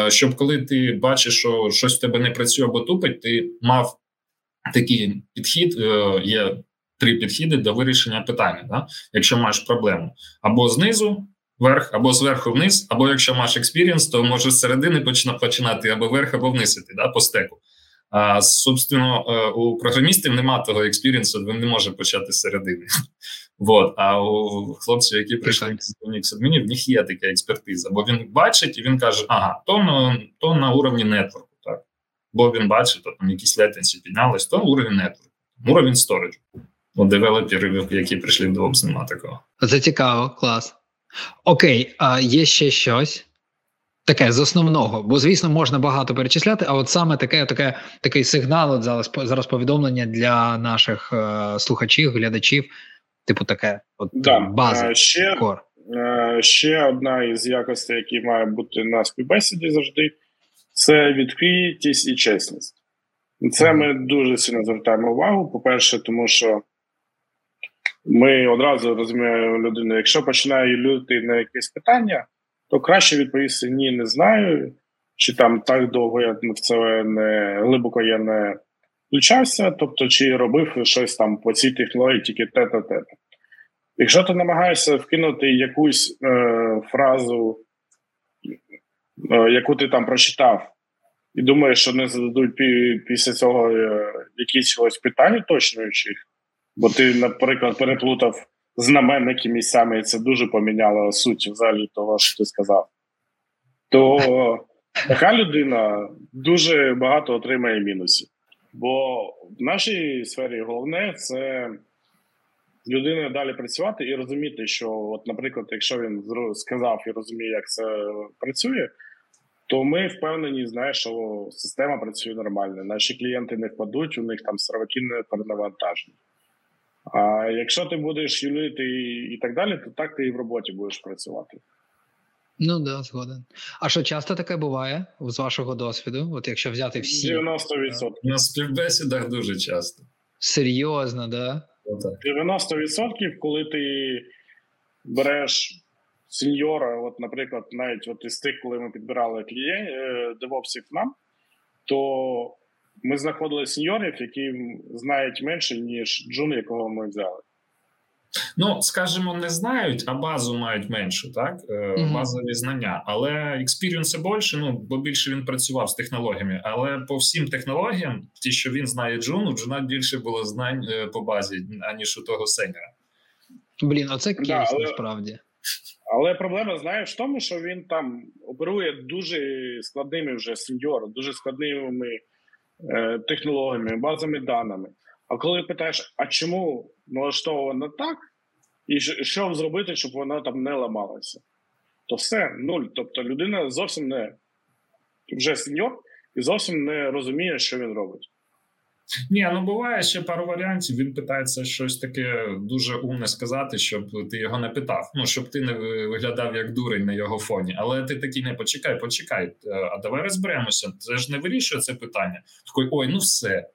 [0.08, 3.98] Щоб коли ти бачиш, що щось в тебе не працює або тупить, ти мав
[4.74, 6.56] такий підхід, е, є
[6.98, 8.66] три підхіди до вирішення питання.
[8.70, 8.86] Да?
[9.12, 11.26] Якщо маєш проблему або знизу
[11.58, 15.00] вверх, або зверху вниз, або якщо маєш experience, то можеш з середини
[15.40, 17.58] починати або вверх, або вниз іти, да, по стеку.
[18.10, 22.86] А собственно, е, у програмістів немає того experience у, він не може почати з середини.
[23.59, 23.94] Вот.
[23.97, 28.27] А у хлопців, які прийшли з Unix адмінів, в них є така експертиза, бо він
[28.31, 31.48] бачить і він каже: ага, то на, то на уровні network у.
[31.64, 31.83] так.
[32.33, 35.33] бо він бачить, то там якісь летенці піднялись, то уровень нетворку,
[35.66, 36.38] уровень сториджу.
[36.94, 39.40] У девелоперів, які прийшли в DevOps, нема такого.
[39.68, 40.75] Це цікаво, клас.
[41.44, 43.29] Окей, а є ще щось
[44.05, 48.73] таке з основного, бо, звісно, можна багато перечисляти, а от саме таке, таке такий сигнал
[48.73, 52.64] от зараз, зараз повідомлення для наших е, слухачів, глядачів,
[53.28, 54.40] типу таке, от да.
[54.40, 54.94] база.
[54.94, 55.62] Ще, кор.
[56.40, 60.10] ще одна із якостей, які має бути на співбесіді завжди,
[60.72, 62.74] це відкритість і чесність.
[63.52, 65.50] Це ми дуже сильно звертаємо увагу.
[65.52, 66.62] По-перше, тому що
[68.04, 72.26] ми одразу розуміємо людину, якщо починає люти на якесь питання,
[72.70, 74.74] то краще відповісти ні, не знаю,
[75.16, 78.56] чи там так довго я в це не глибоко я не
[79.09, 83.03] включався, тобто чи робив щось там по цій технології тільки те-те, те
[83.97, 87.59] Якщо ти намагаєшся вкинути якусь е, фразу,
[89.31, 90.73] е, яку ти там прочитав,
[91.35, 92.57] і думаєш, що не зададуть
[93.07, 96.16] після цього е, якісь ось питань уточнюючих,
[96.77, 102.44] бо ти, наприклад, переплутав знаменники місцями, і це дуже поміняло суть взагалі того, що ти
[102.44, 102.88] сказав,
[103.90, 104.18] то
[105.09, 108.29] така людина дуже багато отримає мінусів.
[108.72, 109.24] Бо
[109.59, 111.70] в нашій сфері головне це
[112.85, 117.68] з людиною далі працювати і розуміти, що, от, наприклад, якщо він сказав і розуміє, як
[117.68, 117.85] це
[118.40, 118.88] працює,
[119.68, 122.85] то ми впевнені, знаєш, що система працює нормально.
[122.85, 126.16] Наші клієнти не впадуть, у них там серваки не перенавантажені.
[127.14, 128.85] А якщо ти будеш юлити
[129.31, 131.59] і так далі, то так ти і в роботі будеш працювати.
[132.59, 133.44] Ну да, згоден.
[133.81, 136.31] А що часто таке буває з вашого досвіду?
[136.33, 137.57] От якщо взяти всі 90%.
[138.23, 140.03] На співбесідах дуже часто.
[140.38, 141.62] Серйозно, да?
[141.87, 143.81] 90%, коли ти
[145.05, 145.85] береш
[146.29, 151.14] сеньора, от, наприклад, навіть от із тих, коли ми підбирали клієнтів е, DevOps ів нам,
[151.85, 152.57] то
[153.03, 154.53] ми знаходили сеньорів, які
[154.94, 157.40] знають менше, ніж джун, якого ми взяли.
[158.56, 161.56] Ну, скажімо, не знають, а базу мають меншу, так?
[161.68, 162.12] Mm-hmm.
[162.12, 163.02] Базові знання.
[163.06, 166.60] Але experience и більше, ну, бо більше він працював з технологіями.
[166.64, 171.06] Але по всім технологіям, ті, що він знає Джун, у Джуна більше було знань е,
[171.06, 172.92] по базі, аніж у того сеньора.
[173.82, 175.38] Блін, оце кейс да, але, насправді.
[176.14, 179.38] Але проблема, знаєш, в тому, що він там оперує дуже
[179.82, 182.08] складними вже сеньор, дуже складними
[182.90, 184.88] е, технологіями, базами даними.
[185.28, 188.18] А коли питаєш, а чому налаштовано так,
[188.86, 191.40] і що зробити, щоб вона там не ламалася,
[192.08, 192.84] то все нуль.
[192.94, 194.34] Тобто людина зовсім не
[195.36, 195.98] вже сеньор
[196.34, 198.30] і зовсім не розуміє, що він робить.
[199.30, 200.96] Ні, ну буває ще пару варіантів.
[200.96, 205.10] Він питається щось таке дуже умне сказати, щоб ти його не питав.
[205.14, 205.72] Ну щоб ти не
[206.06, 207.74] виглядав як дурень на його фоні.
[207.78, 209.46] Але ти такий не почекай, почекай.
[209.46, 210.92] Е, а давай розберемося.
[210.98, 212.42] Це ж не вирішує це питання.
[212.66, 213.68] Такий, ой, ну все.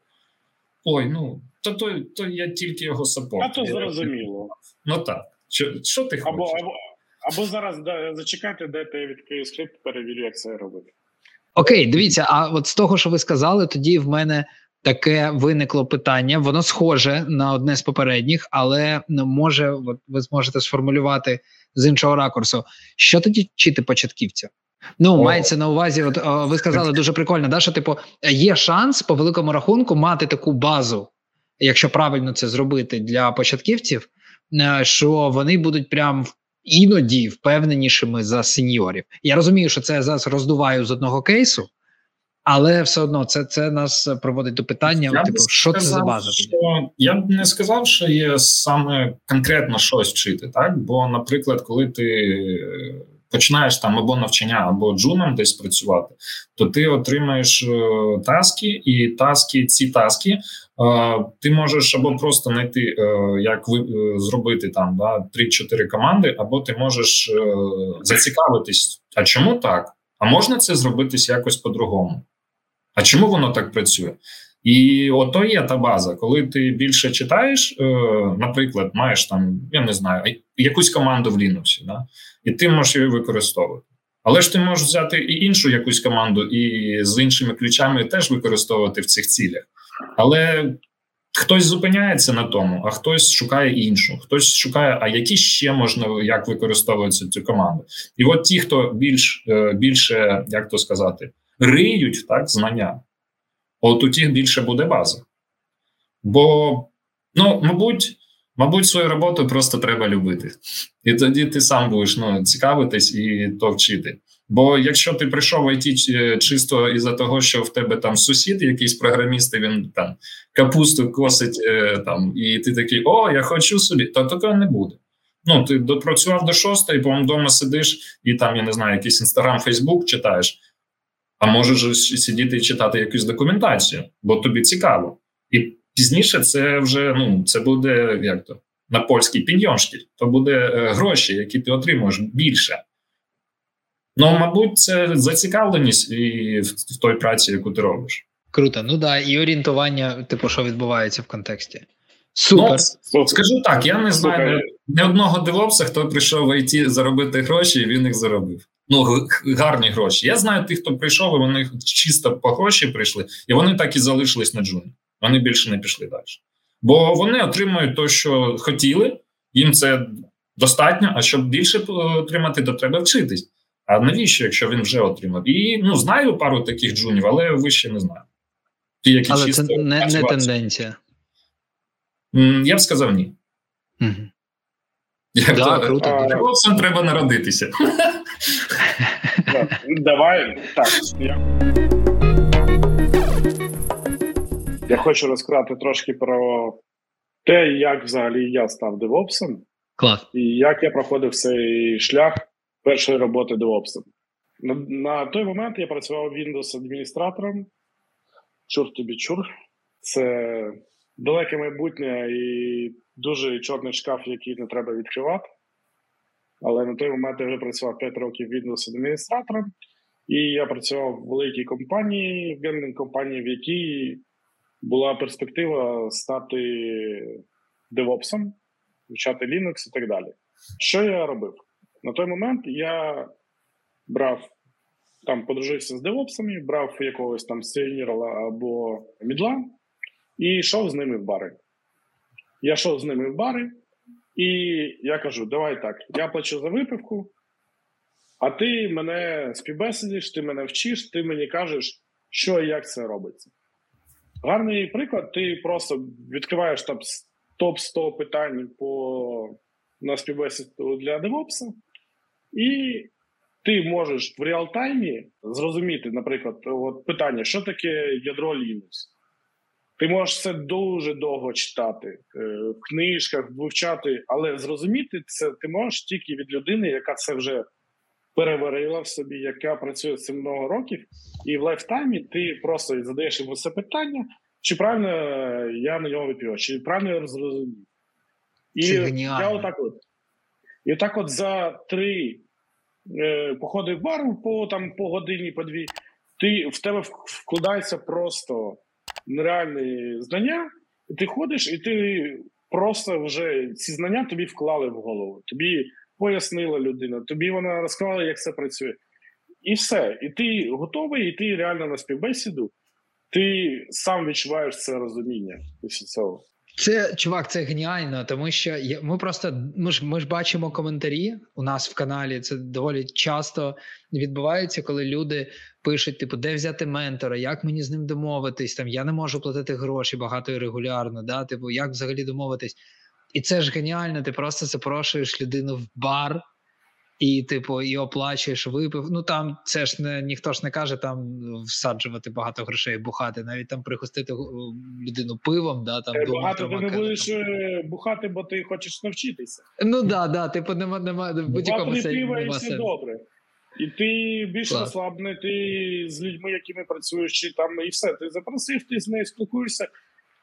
[0.84, 3.44] Ой, ну то то, то я тільки його саппорт.
[3.44, 4.50] А то зрозуміло.
[4.86, 5.22] Ну так.
[5.48, 6.62] Що що ти або, хочеш?
[6.62, 6.72] Або
[7.32, 10.92] або зараз да, зачекайте, дайте я відкрию скрипт, перевірю, як це робити.
[11.56, 14.46] Окей, дивіться, а от з того, що ви сказали, тоді в мене
[14.82, 16.40] таке виникло питання.
[16.40, 21.40] Воно схоже на одне з попередніх, але ну, може, от ви зможете сформулювати
[21.76, 22.64] з іншого ракурсу.
[22.98, 24.50] Що тоді вчити початківця?
[25.00, 25.24] Ну, О.
[25.24, 27.98] мається на увазі, от о, ви сказали дуже прикольно, да, що типу
[28.30, 31.08] є шанс по великому рахунку мати таку базу,
[31.60, 34.10] якщо правильно це зробити для початківців,
[34.54, 36.26] е, що вони будуть прям
[36.64, 39.04] іноді впевненішими за сеньорів.
[39.24, 41.68] Я розумію, що це я зараз роздуваю з одного кейсу,
[42.44, 46.00] але все одно це це нас проводить до питання: я типу, що сказав, це за
[46.00, 46.32] база?
[46.32, 51.88] Що, я б не сказав, що є саме конкретно щось вчити, так бо, наприклад, коли
[51.88, 52.04] ти
[53.34, 56.16] починаєш там або навчання, або джуном десь працювати,
[56.58, 57.68] то ти отримаєш е,
[58.26, 60.40] таски, і таски, ці таски е,
[61.42, 63.06] ти можеш або просто знайти, е,
[63.42, 63.86] як ви
[64.18, 67.32] зробити там да, 3-4 команди, або ти можеш
[68.02, 69.02] зацікавитись.
[69.16, 69.92] А чому так?
[70.20, 72.24] А можна це зробитись якось по-другому?
[72.96, 74.12] А чому воно так працює?
[74.64, 77.84] І ото є та база, коли ти більше читаєш, е,
[78.40, 82.06] наприклад, маєш там, я не знаю, якусь команду в Linux, да?
[82.44, 83.86] і ти можеш її використовувати.
[84.24, 89.02] Але ж ти можеш взяти і іншу якусь команду, і з іншими ключами теж використовувати
[89.02, 89.64] в цих цілях.
[90.18, 90.74] Але
[91.40, 96.48] хтось зупиняється на тому, а хтось шукає іншу, хтось шукає, а які ще можна як
[96.48, 97.86] використовується цю команду.
[98.18, 103.00] І от ті, хто більш е, більше, як то сказати, риють так знання.
[103.86, 105.22] От у тих більше буде база.
[106.24, 106.72] Бо,
[107.36, 108.18] ну, мабуть,
[108.56, 110.52] мабуть, свою роботу просто треба любити.
[111.04, 114.18] І тоді ти сам будеш ну, цікавитись і то вчити.
[114.50, 118.62] Бо якщо ти прийшов в IT е, чисто із-за того, що в тебе там сусід,
[118.62, 120.16] якийсь програміст, і він там
[120.54, 124.96] капусту косить е, там, і ти такий, о, я хочу собі, то такого не буде.
[125.46, 129.60] Ну, ти допрацював до шостої, потім вдома сидиш і там, я не знаю, якийсь інстаграм,
[129.60, 130.60] Фейсбук читаєш,
[131.44, 135.18] а можеш сидіти і читати якусь документацію, бо тобі цікаво.
[135.52, 135.60] І
[135.96, 141.36] пізніше це вже ну, це буде як то на польській підйомшки, то буде е, гроші,
[141.36, 142.84] які ти отримуєш більше.
[144.18, 148.28] Ну, мабуть, це зацікавленість і в, в той праці, яку ти робиш.
[148.52, 151.82] Круто, ну да, і орієнтування, типу, що відбувається в контексті.
[152.34, 152.80] Супер.
[153.14, 157.80] Ну, скажу так, я не знаю ні одного девопса, хто прийшов в ІТ заробити гроші,
[157.80, 158.68] і він їх заробив.
[158.90, 160.28] Ну, гарні гроші.
[160.28, 164.00] Я знаю тих, хто прийшов, і вони чисто по гроші прийшли, і вони так і
[164.00, 164.94] залишились на джуні.
[165.22, 166.24] Вони більше не пішли далі.
[166.82, 169.20] Бо вони отримують те, що хотіли,
[169.54, 170.08] їм це
[170.58, 173.50] достатньо, а щоб більше отримати, то треба вчитись.
[173.86, 175.50] А навіщо, якщо він вже отримав?
[175.50, 178.22] І ну знаю пару таких джунів, але вище не знаю.
[179.02, 180.96] Ті, які але це не не тенденція.
[182.64, 183.32] Я б сказав ні.
[184.02, 184.12] Угу.
[185.34, 186.10] Як да, то, круто.
[186.70, 187.72] А, треба народитися.
[189.98, 190.88] Давай так.
[194.90, 196.74] Я хочу розказати трошки про
[197.46, 199.64] те, як взагалі я став девопсом.
[199.96, 200.30] Клас.
[200.34, 202.36] І як я проходив цей шлях
[202.84, 204.04] першої роботи девопсом.
[204.60, 207.66] На, на той момент я працював Windows-адміністратором.
[208.68, 209.46] Чур тобі чур.
[210.02, 210.72] Це
[211.18, 215.50] далеке майбутнє і дуже чорний шкаф, який не треба відкривати.
[216.64, 219.66] Але на той момент я вже працював 5 років Windows-адміністратором.
[220.28, 224.18] І я працював в великій компанії, в геймінг компанії, в якій
[224.82, 226.58] була перспектива стати
[227.92, 228.54] девопсом,
[229.10, 230.34] вивчати Linux і так далі.
[230.80, 231.54] Що я робив?
[232.04, 233.28] На той момент я
[234.08, 234.50] брав,
[235.26, 239.66] там подружився з девопсами, брав якогось там сеньора або мідла
[240.38, 241.56] і йшов з ними в бари.
[242.62, 243.72] Я йшов з ними в бари,
[244.36, 244.48] і
[245.04, 247.32] я кажу: давай так, я плачу за випивку,
[248.40, 253.50] а ти мене співбесідиш, ти мене вчиш, ти мені кажеш, що і як це робиться.
[254.44, 255.98] Гарний приклад, ти просто
[256.32, 257.00] відкриваєш там
[257.58, 259.50] топ 100 питань по
[260.02, 261.66] на співбесіду для девопса,
[262.54, 263.02] і
[263.66, 269.13] ти можеш в реалтаймі зрозуміти, наприклад, от питання, що таке ядро Linux.
[270.00, 276.04] Ти можеш це дуже довго читати е, в книжках, вивчати, але зрозуміти це ти можеш
[276.04, 277.64] тільки від людини, яка це вже
[278.36, 281.06] переварила в собі, яка працює цим много років,
[281.46, 284.26] і в lifetime і ти просто задаєш йому це питання,
[284.62, 285.10] чи правильно
[285.70, 287.86] я на нього відповів, чи правильно я зрозумів.
[288.74, 289.94] І це я отак от.
[290.86, 292.40] І так от за три
[293.20, 295.86] е, походи в бар по там по годині, по дві,
[296.40, 298.78] ти в тебе вкладається просто
[299.28, 300.70] нереальні знання,
[301.10, 302.38] і ти ходиш, і ти
[302.70, 305.44] просто вже ці знання тобі вклали в голову.
[305.46, 305.86] Тобі
[306.18, 308.94] пояснила людина, тобі вона розказала, як це працює.
[309.62, 310.20] І все.
[310.22, 312.72] І ти готовий, і ти реально на співбесіду,
[313.32, 316.44] ти сам відчуваєш це розуміння після цього.
[316.76, 321.64] Це чувак, це геніально, тому що ми просто ми ж ми ж бачимо коментарі у
[321.64, 322.40] нас в каналі.
[322.40, 323.76] Це доволі часто
[324.14, 328.76] відбувається, коли люди пишуть: типу, де взяти ментора, як мені з ним домовитись?
[328.76, 331.24] Там я не можу платити гроші багато і регулярно.
[331.24, 331.46] Да?
[331.46, 332.76] Типу, як взагалі домовитись?
[333.34, 334.22] І це ж геніально.
[334.22, 336.42] Ти просто запрошуєш людину в бар
[337.20, 339.08] і, типу, і оплачуєш випив.
[339.12, 343.68] Ну там це ж не ніхто ж не каже там всаджувати багато грошей, бухати, навіть
[343.68, 344.34] там пригостити
[345.08, 345.84] людину пивом.
[345.84, 347.42] Да, там е, Багато ти не будеш там.
[347.42, 349.64] Е, бухати, бо ти хочеш навчитися.
[349.86, 353.20] Ну да, да, типу, нема нема в будь-якому пива і все добре.
[353.80, 354.06] І ти
[354.54, 358.14] більш розслаблений, ти з людьми, якими працюєш, чи там і все.
[358.14, 359.88] Ти запросив, ти з нею спілкуєшся,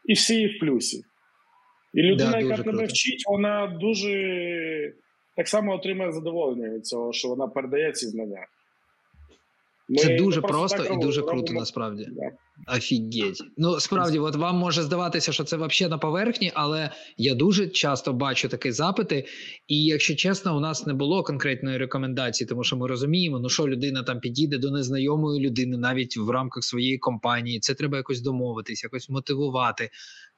[0.04, 1.02] і всі в плюсі.
[1.94, 4.12] І людина, да, яка тебе вчить, вона дуже
[5.40, 8.46] так само отримує задоволення від цього, що вона передає ці знання.
[9.88, 12.08] Ми Це дуже просто, просто і дуже круто насправді.
[12.10, 12.76] Да.
[12.76, 13.42] Офігеть.
[13.56, 18.12] Ну справді, от вам може здаватися, що це взагалі на поверхні, але я дуже часто
[18.12, 19.24] бачу такі запити.
[19.68, 23.68] І якщо чесно, у нас не було конкретної рекомендації, тому що ми розуміємо, ну що
[23.68, 27.60] людина там підійде до незнайомої людини навіть в рамках своєї компанії.
[27.60, 29.90] Це треба якось домовитись, якось мотивувати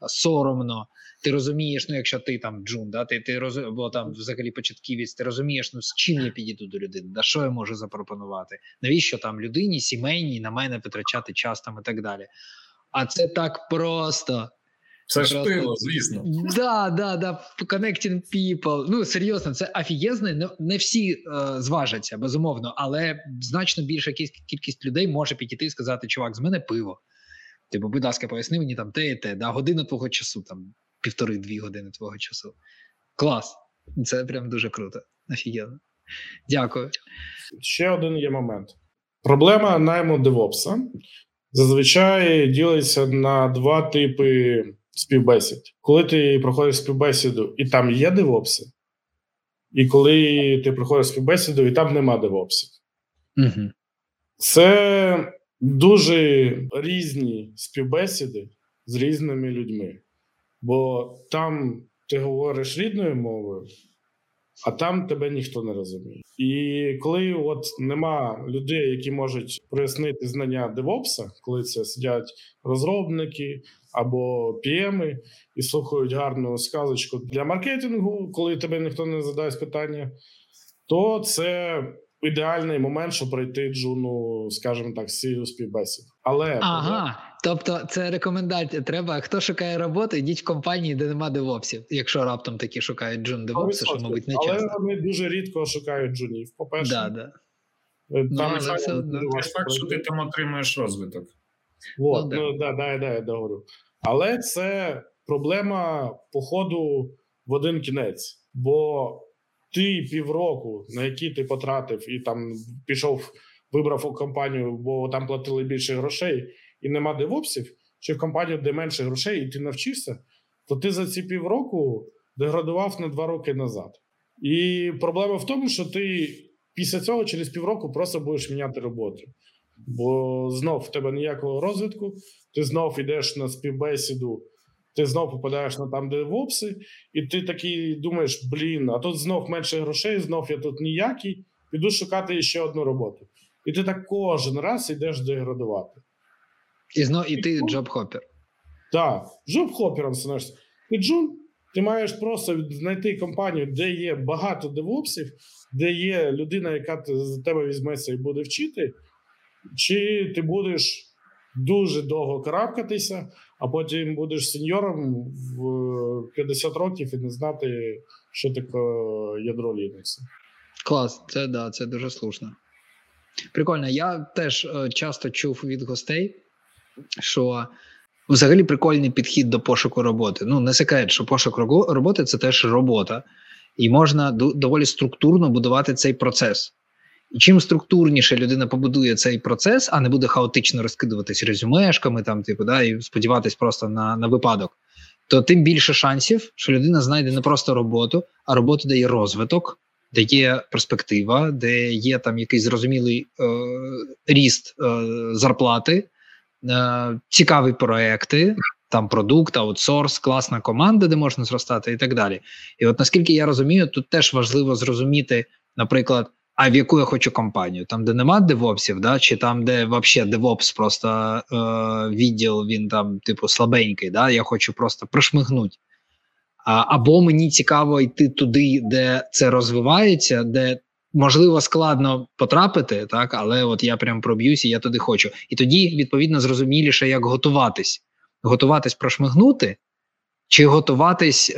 [0.07, 0.87] соромно.
[1.23, 3.57] Ти розумієш, ну якщо ти там джун, да, ти ти роз...
[3.57, 7.43] або там взагалі початківець, ти розумієш, ну з чим я підійду до людини, да що
[7.43, 8.59] я можу запропонувати?
[8.83, 12.27] Навіщо там людині, сімейній на мене витрачати час там і так далі.
[12.91, 14.49] А це так просто.
[15.07, 16.23] Це ж пиво, звісно.
[16.57, 18.87] Да, да, да, connecting people.
[18.89, 20.33] Ну, серйозно, це офігезно.
[20.33, 21.17] Не, не всі е,
[21.63, 24.13] зважаться, безумовно, але значно більша
[24.47, 27.01] кількість людей може підійти і сказати: чувак, з мене пиво.
[27.73, 31.59] Типу, будь ласка, поясни мені там те і те, да, година твого часу, там півтори-дві
[31.59, 32.55] години твого часу.
[33.17, 33.57] Клас.
[34.05, 35.01] Це прям дуже круто.
[35.31, 35.79] Офігенно.
[36.49, 36.91] Дякую.
[37.61, 38.69] Ще один є момент.
[39.23, 40.79] Проблема найму DevOps а
[41.53, 45.59] зазвичай ділиться на два типи співбесід.
[45.81, 48.65] Коли ти проходиш співбесіду і там є DevOps и,
[49.73, 52.69] і коли ти проходиш співбесіду, і там нема DevOps ів.
[53.37, 53.71] Угу.
[54.37, 55.33] Це
[55.63, 58.49] дуже різні співбесіди
[58.87, 59.99] з різними людьми.
[60.63, 63.67] Бо там ти говориш рідною мовою,
[64.67, 66.23] а там тебе ніхто не розуміє.
[66.39, 72.33] І коли от нема людей, які можуть прояснити знання девопса, коли це сидять
[72.65, 75.19] розробники або піеми
[75.57, 80.11] і слухають гарну сказочку для маркетингу, коли тебе ніхто не задасть питання,
[80.87, 81.83] то це
[82.23, 86.05] ідеальний момент, щоб пройти джуну, скажімо так, сію співбесід.
[86.23, 88.83] Але ага, тобто це рекомендація.
[88.83, 91.85] Треба хто шукає роботу, йдіть в компанії, де нема DevOps ів.
[91.91, 94.53] Якщо раптом такі шукають джун DevOps и, що мабуть не часто.
[94.53, 96.57] Але вони дуже рідко шукають джунів.
[96.57, 97.33] По перше, да, да.
[98.13, 99.21] Там ну, але все одно.
[99.31, 101.25] факт, що ти там отримуєш розвиток.
[101.99, 103.65] От, ну, ну да, да, да, я договорю.
[104.01, 107.11] Але це проблема походу
[107.47, 108.47] в один кінець.
[108.55, 109.09] Бо
[109.75, 112.53] ти півроку, на які ти потратив, і там
[112.87, 113.33] пішов,
[113.73, 116.49] вибрав у компанію, бо там платили більше грошей,
[116.81, 120.19] і нема девопсів, чи в компанію, де менше грошей, і ти навчишся,
[120.69, 122.07] то ти за ці півроку
[122.37, 123.91] деградував на два роки назад.
[124.43, 126.29] І проблема в тому, що ти
[126.75, 129.23] після цього через півроку просто будеш міняти роботу.
[129.77, 132.15] Бо знов в тебе ніякого розвитку,
[132.55, 134.43] ти знов йдеш на співбесіду
[134.97, 136.77] ти знов попадаєш на там, DevOps и,
[137.13, 141.91] і ти такий думаєш: блін, а тут знов менше грошей, знов я тут ніякий, піду
[141.91, 143.27] шукати ще одну роботу.
[143.67, 146.01] І ти так кожен раз йдеш деградувати.
[146.97, 148.21] І знов і ти job hopper.
[148.93, 150.55] Так, job hopper ом становишся.
[150.91, 151.39] Ти джун,
[151.75, 155.33] ти маєш просто знайти компанію, де є багато DevOps ів,
[155.73, 158.93] де є людина, яка за тебе візьметься і буде вчити,
[159.77, 161.13] чи ти будеш
[161.57, 163.29] дуже довго карабкатися,
[163.63, 165.15] а потім будеш сеньором
[165.59, 167.99] в 50 років і не знати,
[168.33, 168.79] що таке
[169.45, 170.19] ядро Linux.
[170.87, 172.53] Клас, це да, це дуже слушно.
[173.55, 173.89] Прикольно.
[173.89, 176.37] Я теж е, часто чув від гостей,
[177.21, 177.67] що
[178.29, 180.45] взагалі прикольний підхід до пошуку роботи.
[180.45, 181.59] Ну, не секрет, що пошук
[181.89, 183.23] роботи це теж робота,
[183.77, 186.75] і можна доволі структурно будувати цей процес.
[187.33, 192.65] І чим структурніше людина побудує цей процес, а не буде хаотично розкидуватись резюмешками, там, типу,
[192.65, 194.79] да, і сподіватись просто на на випадок,
[195.29, 199.79] то тим більше шансів, що людина знайде не просто роботу, а роботу дає розвиток,
[200.13, 203.45] де є перспектива, де є там якийсь зрозумілий е,
[204.27, 204.85] ріст е,
[205.35, 206.09] зарплати,
[206.65, 208.57] е, цікаві проекти.
[208.89, 212.41] Там продукт, аутсорс, класна команда, де можна зростати, і так далі.
[212.79, 215.45] І от наскільки я розумію, тут теж важливо зрозуміти,
[215.77, 217.87] наприклад, а в яку я хочу компанію?
[217.87, 219.19] Там, де нема DevOps ів, да?
[219.19, 221.57] чи там, де взагалі DevOps просто е,
[222.17, 224.31] відділ, він там, типу, слабенький, да?
[224.31, 225.77] я хочу просто прошмигнути.
[226.65, 230.79] Або мені цікаво йти туди, де це розвивається, де
[231.13, 235.31] можливо складно потрапити, так, але от я прям проб'юсь і я туди хочу.
[235.49, 238.03] І тоді, відповідно, зрозуміліше, як готуватись.
[238.43, 239.77] Готуватись прошмигнути,
[240.53, 241.57] чи готуватись е,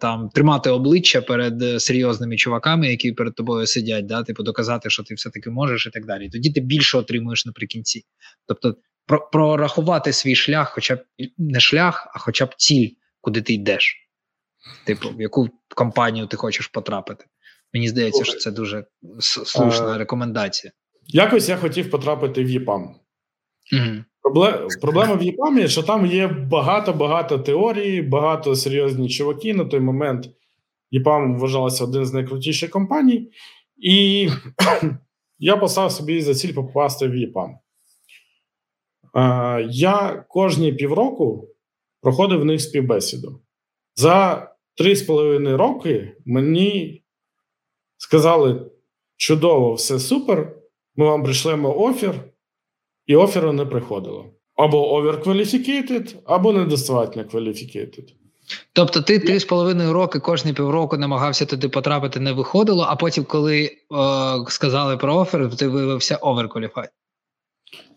[0.00, 5.02] там тримати обличчя перед е, серйозними чуваками, які перед тобою сидять, да, типу доказати, що
[5.02, 6.28] ти все-таки можеш, і так далі.
[6.28, 8.04] Тоді ти більше отримуєш наприкінці.
[8.48, 8.76] Тобто,
[9.06, 11.04] про, прорахувати свій шлях, хоча б
[11.38, 12.88] не шлях, а хоча б ціль,
[13.20, 14.08] куди ти йдеш.
[14.86, 17.24] Типу, в яку компанію ти хочеш потрапити.
[17.72, 18.84] Мені здається, що це дуже
[19.20, 20.72] слушна рекомендація.
[21.06, 22.82] Якось я хотів потрапити в ЄПАМ.
[23.72, 24.04] Угу.
[24.80, 29.54] Проблема в ЄПАМі, що там є багато-багато теорій, багато серйозні чуваки.
[29.54, 30.28] На той момент
[30.90, 33.30] ЄПАМ вважалася один з найкрутіших компаній,
[33.76, 34.28] і
[35.38, 37.58] я поставив собі за ціль попасти в ЄПАМ.
[39.70, 41.48] Я кожні півроку
[42.00, 43.40] проходив в них співбесіду.
[43.96, 47.02] За три з половиною роки мені
[47.96, 48.70] сказали:
[49.16, 50.56] чудово, все супер.
[50.96, 52.31] Ми вам прийшлемо офер
[53.12, 54.24] і оферу не приходило.
[54.56, 58.04] Або overqualificated, або недостатньо qualificated.
[58.72, 63.24] Тобто ти три з половиною роки кожні півроку намагався туди потрапити, не виходило, а потім,
[63.24, 63.70] коли е,
[64.48, 66.88] сказали про офер, ти виявився overqualified.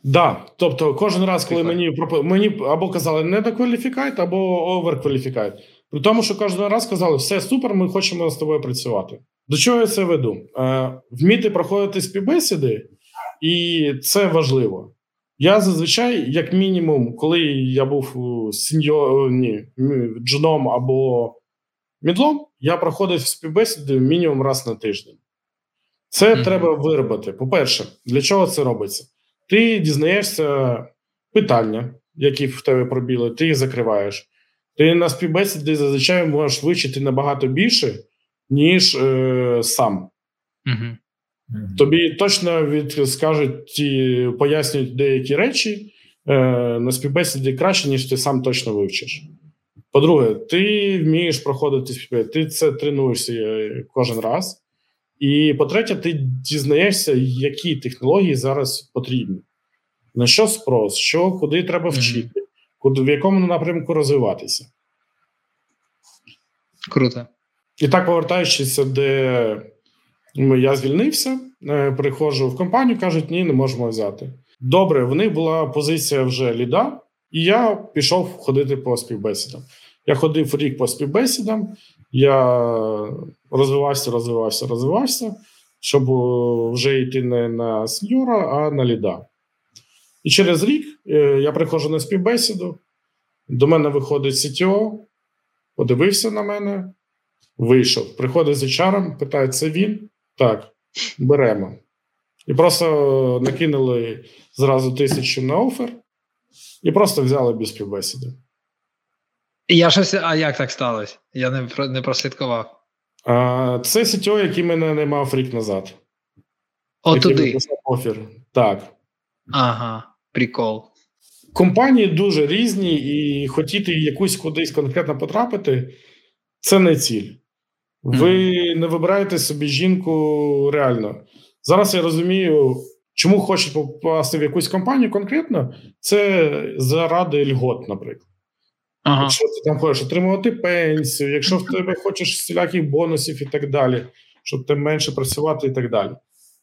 [0.03, 1.91] Да, тобто кожен раз, коли мені
[2.24, 4.38] мені або казали не докваліфікайт, або
[4.68, 5.53] оверкваліфікайт.
[5.91, 9.20] При тому, що кожен раз казали, все супер, ми хочемо з тобою працювати.
[9.47, 10.38] До чого я це веду?
[10.57, 12.89] Е, Вміти проходити співбесіди,
[13.41, 14.95] і це важливо.
[15.38, 18.16] Я зазвичай, як мінімум, коли я був
[18.54, 19.66] сеньор, ні,
[20.26, 21.34] джуном або
[22.02, 25.18] мідлом, я проходив співбесіди мінімум раз на тиждень.
[26.10, 26.44] Це mm-hmm.
[26.44, 27.34] треба виробити.
[27.34, 29.04] По-перше, для чого це робиться?
[29.50, 30.78] Ти дізнаєшся
[31.34, 34.30] питання, які в тебе пробіли, ти їх закриваєш.
[34.78, 37.96] Ти на співбесіді зазвичай можеш вивчити набагато більше,
[38.50, 40.10] ніж е, сам.
[40.66, 40.98] Mm-hmm.
[41.78, 45.93] Тобі точно від скажуть ті пояснюють деякі речі
[46.28, 46.34] е,
[46.80, 49.24] на співбесіді краще, ніж ти сам точно вивчиш.
[49.91, 54.62] По-друге, ти вмієш проходити співбесіди, ти це тренуєшся е, кожен раз.
[55.20, 59.41] І по-третє, ти дізнаєшся, які технології зараз потрібні,
[60.16, 62.41] на що спрос, що куди треба вчити,
[62.78, 64.66] куди, в якому напрямку розвиватися.
[66.91, 67.28] Круто.
[67.82, 69.62] І так, повертаючись, де
[70.36, 74.34] я звільнився, е, приходжу в компанію, кажуть, ні, не можемо взяти.
[74.60, 79.62] Добре, в них була позиція вже ліда, і я пішов ходити по співбесідам.
[80.06, 81.70] Я ходив рік по співбесідам,
[82.12, 82.58] я
[83.52, 85.36] розвивався, розвивався, розвивався,
[85.80, 86.04] щоб
[86.74, 89.26] вже йти не на сеньора, а на ліда.
[90.24, 92.78] І через рік е, я приходжу на співбесіду,
[93.48, 94.92] до мене виходить CTO,
[95.76, 96.94] подивився на мене,
[97.58, 98.18] вийшов.
[98.18, 100.10] Приходить з HR, питає, це він?
[100.38, 100.72] Так,
[101.18, 101.76] беремо.
[102.48, 105.94] І просто накинули зразу тисячу на офер,
[106.84, 108.28] і просто взяли без співбесіди.
[109.68, 111.18] Я щось, а як так сталося?
[111.34, 112.82] Я не не прослідкував.
[113.26, 115.94] А, Це CTO, який мене не мав рік назад.
[117.02, 117.58] О, туди.
[117.84, 118.18] Офер.
[118.52, 118.96] Так.
[119.54, 120.86] Ага, прикол.
[121.54, 125.94] Компанії дуже різні, і хотіти якусь кудись конкретно потрапити
[126.60, 127.32] це не ціль.
[128.06, 131.22] Ви не вибираєте собі жінку реально.
[131.62, 132.76] Зараз я розумію,
[133.14, 138.30] чому хочуть попасти в якусь компанію конкретно, це заради льгот, наприклад.
[139.03, 139.22] Ага.
[139.22, 144.06] Якщо ти там хочеш отримувати пенсію, якщо в тебе хочеш всіляких бонусів і так далі,
[144.43, 146.12] щоб ти менше працювати і так далі.